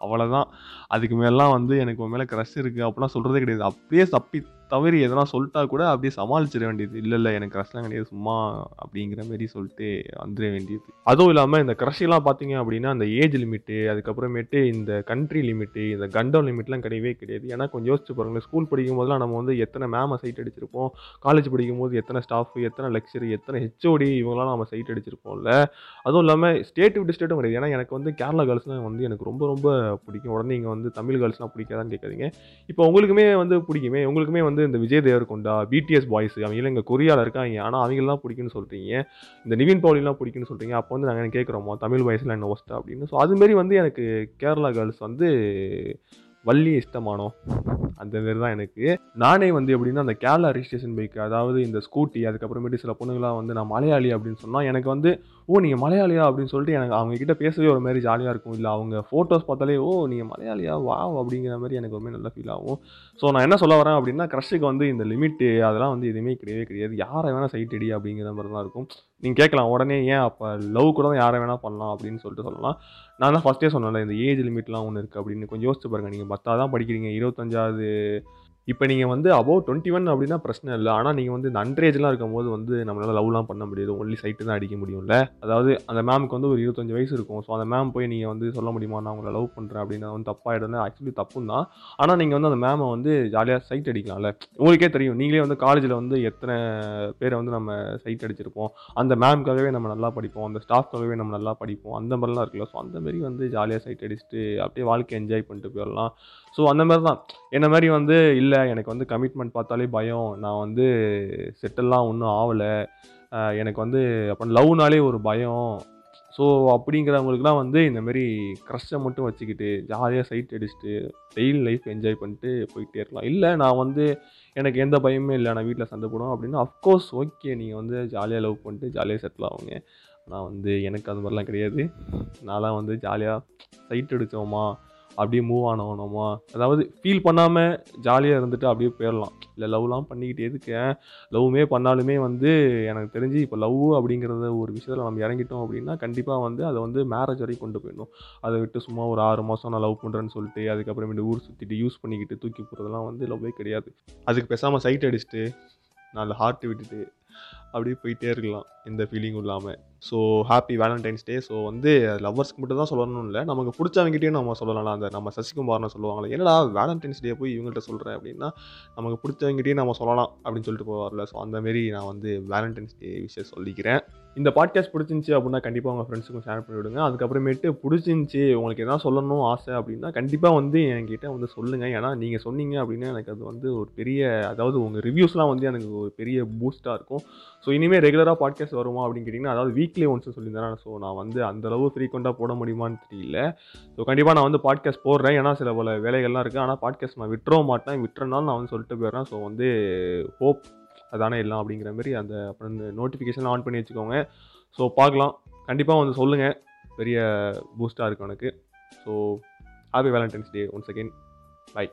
அவ்வளோதான் 0.00 0.48
அதுக்கு 0.86 1.16
மேலாம் 1.16 1.50
வந்து 1.50 1.78
எனக்கு 1.78 2.02
உன் 2.02 2.10
மேலே 2.10 2.24
க்ரஷ் 2.24 2.54
இருக்குது 2.54 2.86
அப்படிலாம் 2.88 3.14
சொல்கிறதே 3.14 3.38
கிடையாது. 3.38 3.64
அப்படியே 3.70 4.04
தப்பி 4.04 4.38
தவறி 4.72 4.98
எதனா 5.06 5.24
சொல்லிட்டா 5.32 5.60
கூட 5.72 5.82
அப்படியே 5.92 6.12
சமாளிச்சிட 6.18 6.64
வேண்டியது. 6.68 6.94
இல்லை 7.02 7.16
இல்லை 7.20 7.30
எனக்கு 7.38 7.54
க்ரஷ்லாம் 7.56 7.86
கிடையாது 7.86 8.08
சும்மா 8.12 8.36
அப்படிங்கிற 8.82 9.20
மாரி 9.30 9.46
சொல்லிட்டு 9.54 9.88
வந்துட 10.22 10.46
வேண்டியது. 10.54 10.86
அதுவும் 11.12 11.32
இல்லாமல் 11.32 11.62
இந்த 11.64 11.74
க்ரஷ்லாம் 11.82 12.24
பார்த்தீங்க 12.28 12.54
அப்படின்னா 12.62 12.90
அந்த 12.96 13.06
ஏஜ் 13.20 13.36
லிமிட்டு 13.42 13.78
அதுக்கப்புறமேட்டு 13.92 14.60
இந்த 14.74 14.92
கண்ட்ரி 15.10 15.42
லிமிட்டு 15.48 15.84
இந்த 15.94 16.08
கண்டம் 16.16 16.46
லிமிட்லாம் 16.48 16.84
கிடையவே 16.86 17.12
கிடையாது. 17.20 17.44
ஏன்னா 17.54 17.66
கொஞ்சம் 17.74 17.90
யோசிச்சு 17.92 18.16
பாருங்களேன் 18.18 18.46
ஸ்கூல் 18.46 18.68
படிக்கும் 18.72 18.98
போதெல்லாம் 19.00 19.22
நம்ம 19.24 19.36
வந்து 19.40 19.56
எத்தனை 19.66 19.88
மேமை 19.94 20.18
சைட் 20.24 20.42
அடிச்சிருப்போம் 20.44 20.90
காலேஜ் 21.26 21.52
படிக்கும் 21.54 21.82
போது 21.84 22.00
எத்தனை 22.02 22.22
ஸ்டாஃப் 22.26 22.58
எத்தனை 22.70 22.90
லெக்சர் 22.96 23.26
எத்தனை 23.38 23.60
ஹெச்ஓடி 23.66 24.10
இவங்களாம் 24.22 24.52
நம்ம 24.54 24.66
சைட் 24.72 24.92
அடிச்சிருப்போம்ல. 24.94 25.52
அதுவும் 26.06 26.24
இல்லாமல் 26.24 26.58
ஸ்டேட் 26.70 26.98
விட்டு 27.00 27.16
ஸ்டேட்டும் 27.16 27.40
கிடையாது. 27.40 27.58
ஏன்னா 27.60 27.70
எனக்கு 27.76 27.96
வந்து 27.98 28.10
கேரளா 28.20 28.46
கேர்ள்ஸ்லாம் 28.50 28.86
வந்து 28.88 29.06
எனக்கு 29.08 29.28
ரொம்ப 29.30 29.42
ரொம்ப 29.52 29.68
பிடிக்கும். 30.04 30.34
உடனே 30.36 30.56
இங்கே 30.58 30.70
வந்து 30.74 30.90
தமிழ் 30.98 31.20
கேர்ள்ஸ்லாம் 31.22 31.52
பிடிக்காதான்னு 31.54 31.94
கேட்காதீங்க. 31.94 32.28
இப்போ 32.72 32.82
உங்களுக்குமே 32.90 33.26
வந்து 33.42 33.58
பிடிக்குமே 33.68 34.02
உங்களுக்குமே 34.10 34.42
வந்து 34.48 34.57
வந்து 34.58 34.70
இந்த 34.70 34.78
விஜய் 34.84 35.02
தேவர்கொண்டா 35.06 35.52
பிடிஎஸ் 35.72 36.08
பாய்ஸ் 36.12 36.36
அவங்க 36.44 36.70
இங்கே 36.70 36.84
கொரியாவில் 36.90 37.22
இருக்காங்க. 37.24 37.58
ஆனால் 37.66 37.82
அவங்களாம் 37.84 38.22
பிடிக்குன்னு 38.22 38.54
சொல்கிறீங்க 38.56 38.92
இந்த 39.44 39.54
நிவின் 39.60 39.82
பவுலிலாம் 39.84 40.18
பிடிக்குன்னு 40.20 40.50
சொல்கிறீங்க 40.50 40.74
அப்போ 40.78 40.92
வந்து 40.94 41.08
நாங்கள் 41.10 41.34
கேட்குறோமோ 41.36 41.74
தமிழ் 41.84 42.04
பாய்ஸ்லாம் 42.06 42.36
என்ன 42.38 42.48
ஒஸ்ட்டா 42.54 42.76
அப்படின்னு. 42.78 43.08
ஸோ 43.10 43.16
அதுமாரி 43.24 43.54
வந்து 43.62 43.74
எனக்கு 43.82 44.04
கேரளா 44.42 44.70
கேர்ள்ஸ் 44.78 45.04
வந்து 45.06 45.28
வள்ளி 46.44 46.72
இஷ்டமானோ? 46.80 47.28
அந்த 48.02 48.14
மாரி 48.24 48.38
தான் 48.42 48.54
எனக்கு. 48.56 48.84
நானே 49.22 49.48
வந்து 49.56 49.70
எப்படின்னா 49.76 50.04
அந்த 50.06 50.14
கேரளா 50.24 50.50
ரிஜிஸ்ட்ரேஷன் 50.56 50.96
பைக் 50.98 51.16
அதாவது 51.26 51.58
இந்த 51.68 51.78
ஸ்கூட்டி 51.86 52.20
அதுக்கப்புறமேட்டு 52.28 52.82
சில 52.82 52.92
பொண்ணுங்களாம் 53.00 53.38
வந்து 53.40 53.56
நான் 53.58 53.72
மலையாளி 53.74 54.10
அப்படின்னு 54.16 54.42
சொன்னால் 54.44 54.68
எனக்கு 54.72 54.88
வந்து 54.94 55.10
ஓ 55.48 55.60
நீங்கள் 55.64 55.80
மலையாளியா? 55.82 56.22
அப்படின்னு 56.28 56.52
சொல்லிட்டு 56.52 56.74
எனக்கு 56.78 56.94
அவங்க 56.96 57.14
கிட்ட 57.20 57.34
பேசவே 57.42 57.68
ஒரு 57.74 57.80
மாதிரி 57.84 58.00
ஜாலியாக 58.06 58.32
இருக்கும். 58.34 58.56
இல்லை 58.58 58.70
அவங்க 58.76 58.96
ஃபோட்டோஸ் 59.08 59.46
பார்த்தாலே 59.48 59.76
ஓ 59.86 59.90
நீங்கள் 60.12 60.28
மலையாளியா? 60.32 60.74
வா 60.86 60.96
அப்படிங்கிற 61.20 61.54
மாதிரி 61.62 61.78
எனக்கு 61.80 61.96
ஒரு 61.98 62.04
நல்ல 62.06 62.18
நல்லா 62.18 62.32
ஃபீல் 62.34 62.52
ஆகும். 62.56 62.78
ஸோ 63.20 63.30
நான் 63.34 63.44
என்ன 63.46 63.56
சொல்ல 63.62 63.76
வரேன் 63.80 63.96
அப்படின்னா 63.98 64.24
க்ரஷுக்கு 64.32 64.66
வந்து 64.70 64.86
இந்த 64.92 65.04
லிமிட்டு 65.12 65.48
அதெல்லாம் 65.68 65.92
வந்து 65.94 66.10
எதுவுமே 66.12 66.34
கிடையவே 66.40 66.64
கிடையாது. 66.70 66.94
யாரை 67.04 67.28
வேணால் 67.34 67.52
சைட் 67.54 67.74
அடி 67.78 67.88
அப்படிங்கிற 67.98 68.32
மாதிரி 68.38 68.52
தான் 68.54 68.64
இருக்கும். 68.66 68.86
நீங்கள் 69.22 69.40
கேட்கலாம் 69.42 69.70
உடனே 69.74 69.98
ஏன் 70.12 70.24
அப்போ 70.28 70.48
லவ் 70.76 70.90
கூட 70.98 71.06
தான் 71.12 71.22
யாரை 71.24 71.38
வேணால் 71.44 71.62
பண்ணலாம்? 71.64 71.92
அப்படின்னு 71.94 72.22
சொல்லிட்டு 72.24 72.46
சொல்லலாம். 72.48 72.76
நான் 73.20 73.36
தான் 73.36 73.44
ஃபஸ்ட்டே 73.46 73.70
சொன்னேன்ல 73.76 74.02
இந்த 74.06 74.16
ஏஜ் 74.26 74.42
லிமிட்லாம் 74.48 74.86
ஒன்று 74.88 75.02
இருக்குது 75.02 75.22
அப்படின்னு. 75.22 75.50
கொஞ்சம் 75.52 75.68
யோசிச்சு 75.70 75.92
பாருங்கள் 75.94 76.14
நீங்கள் 76.16 76.32
பத்தாவது 76.34 76.62
தான் 76.64 76.74
படிக்கிறீங்க 76.74 77.10
இருபத்தஞ்சாவது 77.20 77.88
இப்போ 78.72 78.84
நீங்கள் 78.90 79.10
வந்து 79.12 79.28
அபவ் 79.38 79.60
டுவெண்ட்டி 79.66 79.90
ஒன் 79.96 80.10
அப்படின்னா 80.12 80.36
பிரச்சனை 80.46 80.70
இல்லை. 80.78 80.90
ஆனால் 80.98 81.14
நீங்கள் 81.18 81.34
வந்து 81.34 81.48
இந்த 81.50 81.60
அண்ட்ரேஜ்லாம் 81.64 82.10
இருக்கும்போது 82.12 82.48
வந்து 82.54 82.74
நம்மளால் 82.88 83.16
லவ்லாம் 83.18 83.48
பண்ண 83.50 83.64
முடியாது. 83.70 83.92
ஒன்லி 84.00 84.16
சைட்டு 84.22 84.42
தான் 84.48 84.56
அடிக்க 84.56 84.76
முடியும்ல. 84.82 85.16
அதாவது 85.44 85.70
அந்த 85.90 86.00
மேமுக்கு 86.08 86.36
வந்து 86.38 86.50
ஒரு 86.52 86.60
இருபத்தஞ்சு 86.64 86.96
வயசு 86.96 87.14
இருக்கும். 87.18 87.40
ஸோ 87.46 87.52
அந்த 87.56 87.66
மேம் 87.72 87.92
போய் 87.94 88.10
நீங்கள் 88.12 88.30
வந்து 88.32 88.48
சொல்ல 88.56 88.70
முடியுமா? 88.76 88.98
நான் 89.04 89.14
உங்களை 89.16 89.32
லவ் 89.36 89.48
பண்ணுறேன் 89.56 89.82
அப்படின்னா 89.84 90.10
வந்து 90.14 90.28
தப்பாகிடும்னா 90.30 90.80
ஆக்சுவலி 90.86 91.14
தப்பும் 91.20 91.48
தான். 91.52 91.64
ஆனால் 92.02 92.18
நீங்கள் 92.22 92.38
வந்து 92.38 92.50
அந்த 92.50 92.60
மேமை 92.66 92.88
வந்து 92.94 93.12
ஜாலியாக 93.36 93.62
சைட் 93.70 93.90
அடிக்கலாம்ல. 93.92 94.32
உங்களுக்கே 94.60 94.90
தெரியும். 94.96 95.18
நீங்களே 95.22 95.42
வந்து 95.46 95.58
காலேஜில் 95.64 95.96
வந்து 96.00 96.18
எத்தனை 96.30 96.56
பேரை 97.22 97.34
வந்து 97.40 97.54
நம்ம 97.56 97.78
சைட் 98.04 98.26
அடிச்சிருப்போம். 98.28 98.70
அந்த 99.02 99.16
மேம்காகவே 99.24 99.72
நம்ம 99.78 99.92
நல்லா 99.94 100.10
படிப்போம். 100.18 100.46
அந்த 100.50 100.62
ஸ்டாஃப்காகவே 100.66 101.16
நம்ம 101.22 101.34
நல்லா 101.38 101.54
படிப்போம். 101.62 101.96
அந்த 102.00 102.12
மாதிரிலாம் 102.20 102.44
இருக்குல்ல. 102.46 102.68
ஸோ 102.74 102.78
அந்த 102.84 102.96
மாதிரி 103.06 103.20
வந்து 103.28 103.46
ஜாலியாக 103.56 103.82
சைட் 103.86 104.04
அடிச்சுட்டு 104.08 104.42
அப்படியே 104.66 104.86
வாழ்க்கை 104.92 105.16
என்ஜாய் 105.22 105.46
பண்ணிட்டு 105.48 105.72
போயிடலாம். 105.74 106.12
ஸோ 106.56 106.62
அந்த 106.72 106.82
மாதிரி 106.88 107.04
தான் 107.08 107.20
என்ன 107.56 107.66
மாதிரி 107.72 107.88
வந்து 107.98 108.16
இல்லை 108.40 108.60
எனக்கு 108.72 108.92
வந்து 108.94 109.10
கமிட்மெண்ட் 109.12 109.56
பார்த்தாலே 109.58 109.86
பயம். 109.98 110.30
நான் 110.44 110.62
வந்து 110.64 110.86
செட்டில்லாம் 111.60 112.08
ஒன்றும் 112.10 112.34
ஆகலை 112.40 112.72
எனக்கு 113.60 113.80
வந்து 113.84 114.02
அப்புறம் 114.32 114.52
லவ்னாலே 114.56 114.98
ஒரு 115.10 115.20
பயம். 115.28 115.70
ஸோ 116.36 116.44
அப்படிங்கிறவங்களுக்குலாம் 116.74 117.60
வந்து 117.60 117.78
இந்தமாரி 117.88 118.24
க்ரஷ்ஷை 118.66 118.98
மட்டும் 119.04 119.26
வச்சுக்கிட்டு 119.26 119.68
ஜாலியாக 119.90 120.26
சைட் 120.28 120.52
அடிச்சுட்டு 120.56 120.92
டெய்லி 121.36 121.60
லைஃப் 121.68 121.86
என்ஜாய் 121.94 122.18
பண்ணிட்டு 122.20 122.50
போயிட்டே 122.72 123.00
இருக்கலாம். 123.00 123.26
இல்லை 123.30 123.50
நான் 123.62 123.80
வந்து 123.82 124.04
எனக்கு 124.56 124.82
எந்த 124.84 124.96
பயமே 125.06 125.36
இல்லை. 125.38 125.52
நான் 125.56 125.68
வீட்டில் 125.68 125.90
சண்டை 125.92 126.08
போடுவோம் 126.12 126.34
அப்படின்னா 126.34 126.60
அஃப்கோர்ஸ் 126.66 127.08
ஓகே 127.22 127.56
நீங்கள் 127.62 127.80
வந்து 127.80 127.96
ஜாலியாக 128.14 128.44
லவ் 128.46 128.62
பண்ணிட்டு 128.66 128.92
ஜாலியாக 128.98 129.22
செட்டில் 129.24 129.48
ஆகுங்க 129.50 129.74
ஆனால் 130.24 130.46
வந்து 130.50 130.70
எனக்கு 130.88 131.10
அது 131.12 131.22
மாதிரிலாம் 131.24 131.48
கிடையாது. 131.50 131.82
நான்லாம் 132.48 132.78
வந்து 132.80 132.96
ஜாலியாக 133.06 133.44
சைட் 133.90 134.14
அடித்தோமா 134.16 134.64
அப்படியே 135.20 135.42
மூவ் 135.50 135.64
ஆனவனோமா 135.70 136.26
அதாவது 136.54 136.82
ஃபீல் 137.00 137.22
பண்ணாமல் 137.26 137.72
ஜாலியாக 138.06 138.40
இருந்துட்டு 138.40 138.66
அப்படியே 138.70 138.90
போயிடலாம் 138.98 139.34
இல்லை 139.54 139.68
லவ்லாம் 139.74 140.06
பண்ணிக்கிட்டு 140.10 140.42
எதுக்கு 140.48 140.74
லவ்வுமே 141.34 141.62
பண்ணாலுமே 141.72 142.16
வந்து 142.26 142.50
எனக்கு 142.90 143.10
தெரிஞ்சு 143.16 143.38
இப்போ 143.46 143.56
லவ் 143.64 143.80
அப்படிங்கிறத 143.98 144.50
ஒரு 144.62 144.70
விஷயத்தில் 144.76 145.04
நம்ம 145.06 145.22
இறங்கிட்டோம் 145.26 145.62
அப்படின்னா 145.64 145.96
கண்டிப்பாக 146.04 146.44
வந்து 146.46 146.64
அதை 146.70 146.78
வந்து 146.86 147.02
மேரேஜ் 147.14 147.42
வரைக்கும் 147.44 147.64
கொண்டு 147.64 147.82
போயிடணும். 147.82 148.10
அதை 148.46 148.56
விட்டு 148.62 148.84
சும்மா 148.86 149.04
ஒரு 149.12 149.20
ஆறு 149.28 149.44
மாதம் 149.50 149.72
நான் 149.74 149.84
லவ் 149.86 150.02
பண்ணுறேன்னு 150.02 150.34
சொல்லிட்டு 150.36 150.64
அதுக்கப்புறமேட்டு 150.74 151.26
ஊர் 151.30 151.44
சுற்றிட்டு 151.46 151.80
யூஸ் 151.82 152.00
பண்ணிக்கிட்டு 152.02 152.40
தூக்கி 152.42 152.62
போகிறதெல்லாம் 152.62 153.06
வந்து 153.10 153.26
லவ்வே 153.32 153.52
கிடையாது. 153.60 153.90
அதுக்கு 154.30 154.52
பேசாமல் 154.54 154.84
சைட் 154.86 155.08
அடிச்சுட்டு 155.08 155.42
நாலு 156.18 156.34
ஹார்ட் 156.42 156.66
விட்டுட்டு 156.70 157.00
அப்படியே 157.72 157.96
போயிட்டே 158.02 158.28
இருக்கலாம் 158.34 158.66
எந்த 158.90 159.02
ஃபீலிங்கும் 159.08 159.44
இல்லாமல் 159.44 159.78
so 160.08 160.18
happy 160.48 160.74
Valentine's 160.82 161.24
day 161.28 161.36
so 161.46 161.54
வந்து 161.68 161.90
லவ்வர்ஸ்க்கு 162.24 162.60
மட்டும் 162.62 162.80
தான் 162.80 162.90
சொல்லணும் 162.90 163.26
இல்லை. 163.28 163.40
நமக்கு 163.50 163.72
பிடிச்சவங்ககிட்டயும் 163.78 164.36
நம்ம 164.38 164.54
சொல்லலாம். 164.60 164.94
அந்த 164.98 165.08
நம்ம 165.16 165.32
சசிகுமார்னு 165.36 165.90
சொல்லுவாங்களே 165.94 166.32
என்னடா 166.34 166.54
வேலண்டைன்ஸ் 166.78 167.22
டே 167.24 167.32
போய் 167.40 167.52
இவங்கள்ட்ட 167.56 167.82
சொல்கிறேன் 167.88 168.16
அப்படின்னா 168.18 168.48
நமக்கு 168.98 169.18
பிடிச்சவங்ககிட்டயும் 169.24 169.80
நம்ம 169.82 169.96
சொல்லலாம் 170.00 170.30
அப்படின்னு 170.44 170.68
சொல்லிட்டு 170.68 170.90
போவார்ல. 170.92 171.24
ஸோ 171.30 171.36
அந்தமாரி 171.44 171.82
நான் 171.96 172.08
வந்து 172.12 172.30
வேலண்டைன்ஸ் 172.52 172.96
டே 173.02 173.10
விஷயம் 173.26 173.50
சொல்லிக்கிறேன். 173.54 174.00
இந்த 174.36 174.50
பாட்காஸ்ட் 174.56 174.92
பிடிச்சிருந்துச்சி 174.94 175.32
அப்படின்னா 175.36 175.60
கண்டிப்பாக 175.66 175.94
உங்கள் 175.94 176.08
ஃப்ரெண்ட்ஸுக்கும் 176.08 176.46
ஷேர் 176.46 176.64
பண்ணிவிடுங்க 176.66 177.00
அதுக்கப்புறமேட்டு 177.06 177.68
பிடிச்சிருந்துச்சி 177.84 178.42
உங்களுக்கு 178.58 178.84
எதாவது 178.86 179.04
சொல்லணும் 179.06 179.44
ஆசை 179.52 179.72
அப்படின்னா 179.80 180.10
கண்டிப்பாக 180.18 180.58
வந்து 180.60 180.80
என்கிட்ட 180.96 181.26
வந்து 181.34 181.48
சொல்லுங்கள் 181.56 181.94
ஏன்னா 181.98 182.10
நீங்கள் 182.22 182.44
சொன்னீங்க 182.46 182.76
அப்படின்னா 182.82 183.08
எனக்கு 183.14 183.32
அது 183.34 183.42
வந்து 183.52 183.68
ஒரு 183.80 183.90
பெரிய 184.00 184.20
அதாவது 184.52 184.78
உங்கள் 184.86 185.04
ரிவ்யூஸ்லாம் 185.08 185.52
வந்து 185.52 185.68
எனக்கு 185.72 185.90
ஒரு 186.02 186.12
பெரிய 186.20 186.38
பூஸ்ட்டாக 186.60 186.98
இருக்கும். 186.98 187.24
ஸோ 187.64 187.68
இனிமேல் 187.76 188.02
ரெகுலராக 188.04 188.36
பாட்காஸ்ட் 188.42 188.76
வருமா 188.78 189.00
அப்படின்னு 189.04 189.26
கேட்டிங்கன்னா 189.26 189.54
அதாவது 189.54 189.72
வீக்லி 189.78 190.06
ஒன்ஸ் 190.12 190.34
சொல்லியிருந்தேன் 190.36 190.76
ஸோ 190.84 190.98
நான் 191.04 191.16
வந்து 191.16 191.40
அந்தளவு 191.44 191.86
ஃப்ரீக்வெண்ட்டாக 191.94 192.34
போட 192.40 192.52
முடியுமான்னு 192.54 192.98
தெரியல. 193.04 193.38
ஸோ 193.96 194.02
கண்டிப்பாக 194.02 194.36
நான் 194.38 194.48
வந்து 194.48 194.60
பாட்காஸ்ட் 194.66 195.04
போடுறேன். 195.08 195.36
ஏன்னா 195.40 195.52
சில 195.52 195.72
பல 195.74 195.96
வேலைகள்லாம் 195.98 196.44
இருக்குது 196.44 196.64
ஆனால் 196.64 196.80
பாட்காஸ்ட் 196.84 197.20
நான் 197.22 197.32
விட்டுறவும் 197.34 197.70
மாட்டேன். 197.72 198.00
விட்டுறனாலும் 198.04 198.48
நான் 198.50 198.58
வந்து 198.60 198.72
சொல்லிட்டு 198.74 198.98
போயிடுறேன். 199.00 199.28
ஸோ 199.32 199.42
வந்து 199.42 199.68
ஹோப் 200.40 200.62
அதானே 201.10 201.38
எல்லாம் 201.38 201.60
அப்படிங்கிற 201.62 201.92
மாதிரி 201.94 202.12
அந்த 202.14 202.34
அப்புறம் 202.48 202.72
இந்த 202.72 202.86
நோட்டிஃபிகேஷன் 203.02 203.48
ஆன் 203.52 203.64
பண்ணி 203.66 203.80
வச்சுக்கோங்க. 203.80 204.16
ஸோ 204.78 204.88
பார்க்கலாம். 205.00 205.34
கண்டிப்பாக 205.66 206.00
வந்து 206.02 206.14
சொல்லுங்கள் 206.20 206.56
பெரிய 206.96 207.18
பூஸ்ட்டாக 207.78 208.08
இருக்கும் 208.08 208.28
எனக்கு 208.30 208.50
so 209.04 209.12
happy 209.94 210.12
Valentine's 210.16 210.52
day 210.56 210.62
once 210.76 210.90
again 210.92 211.12
bye 211.74 211.84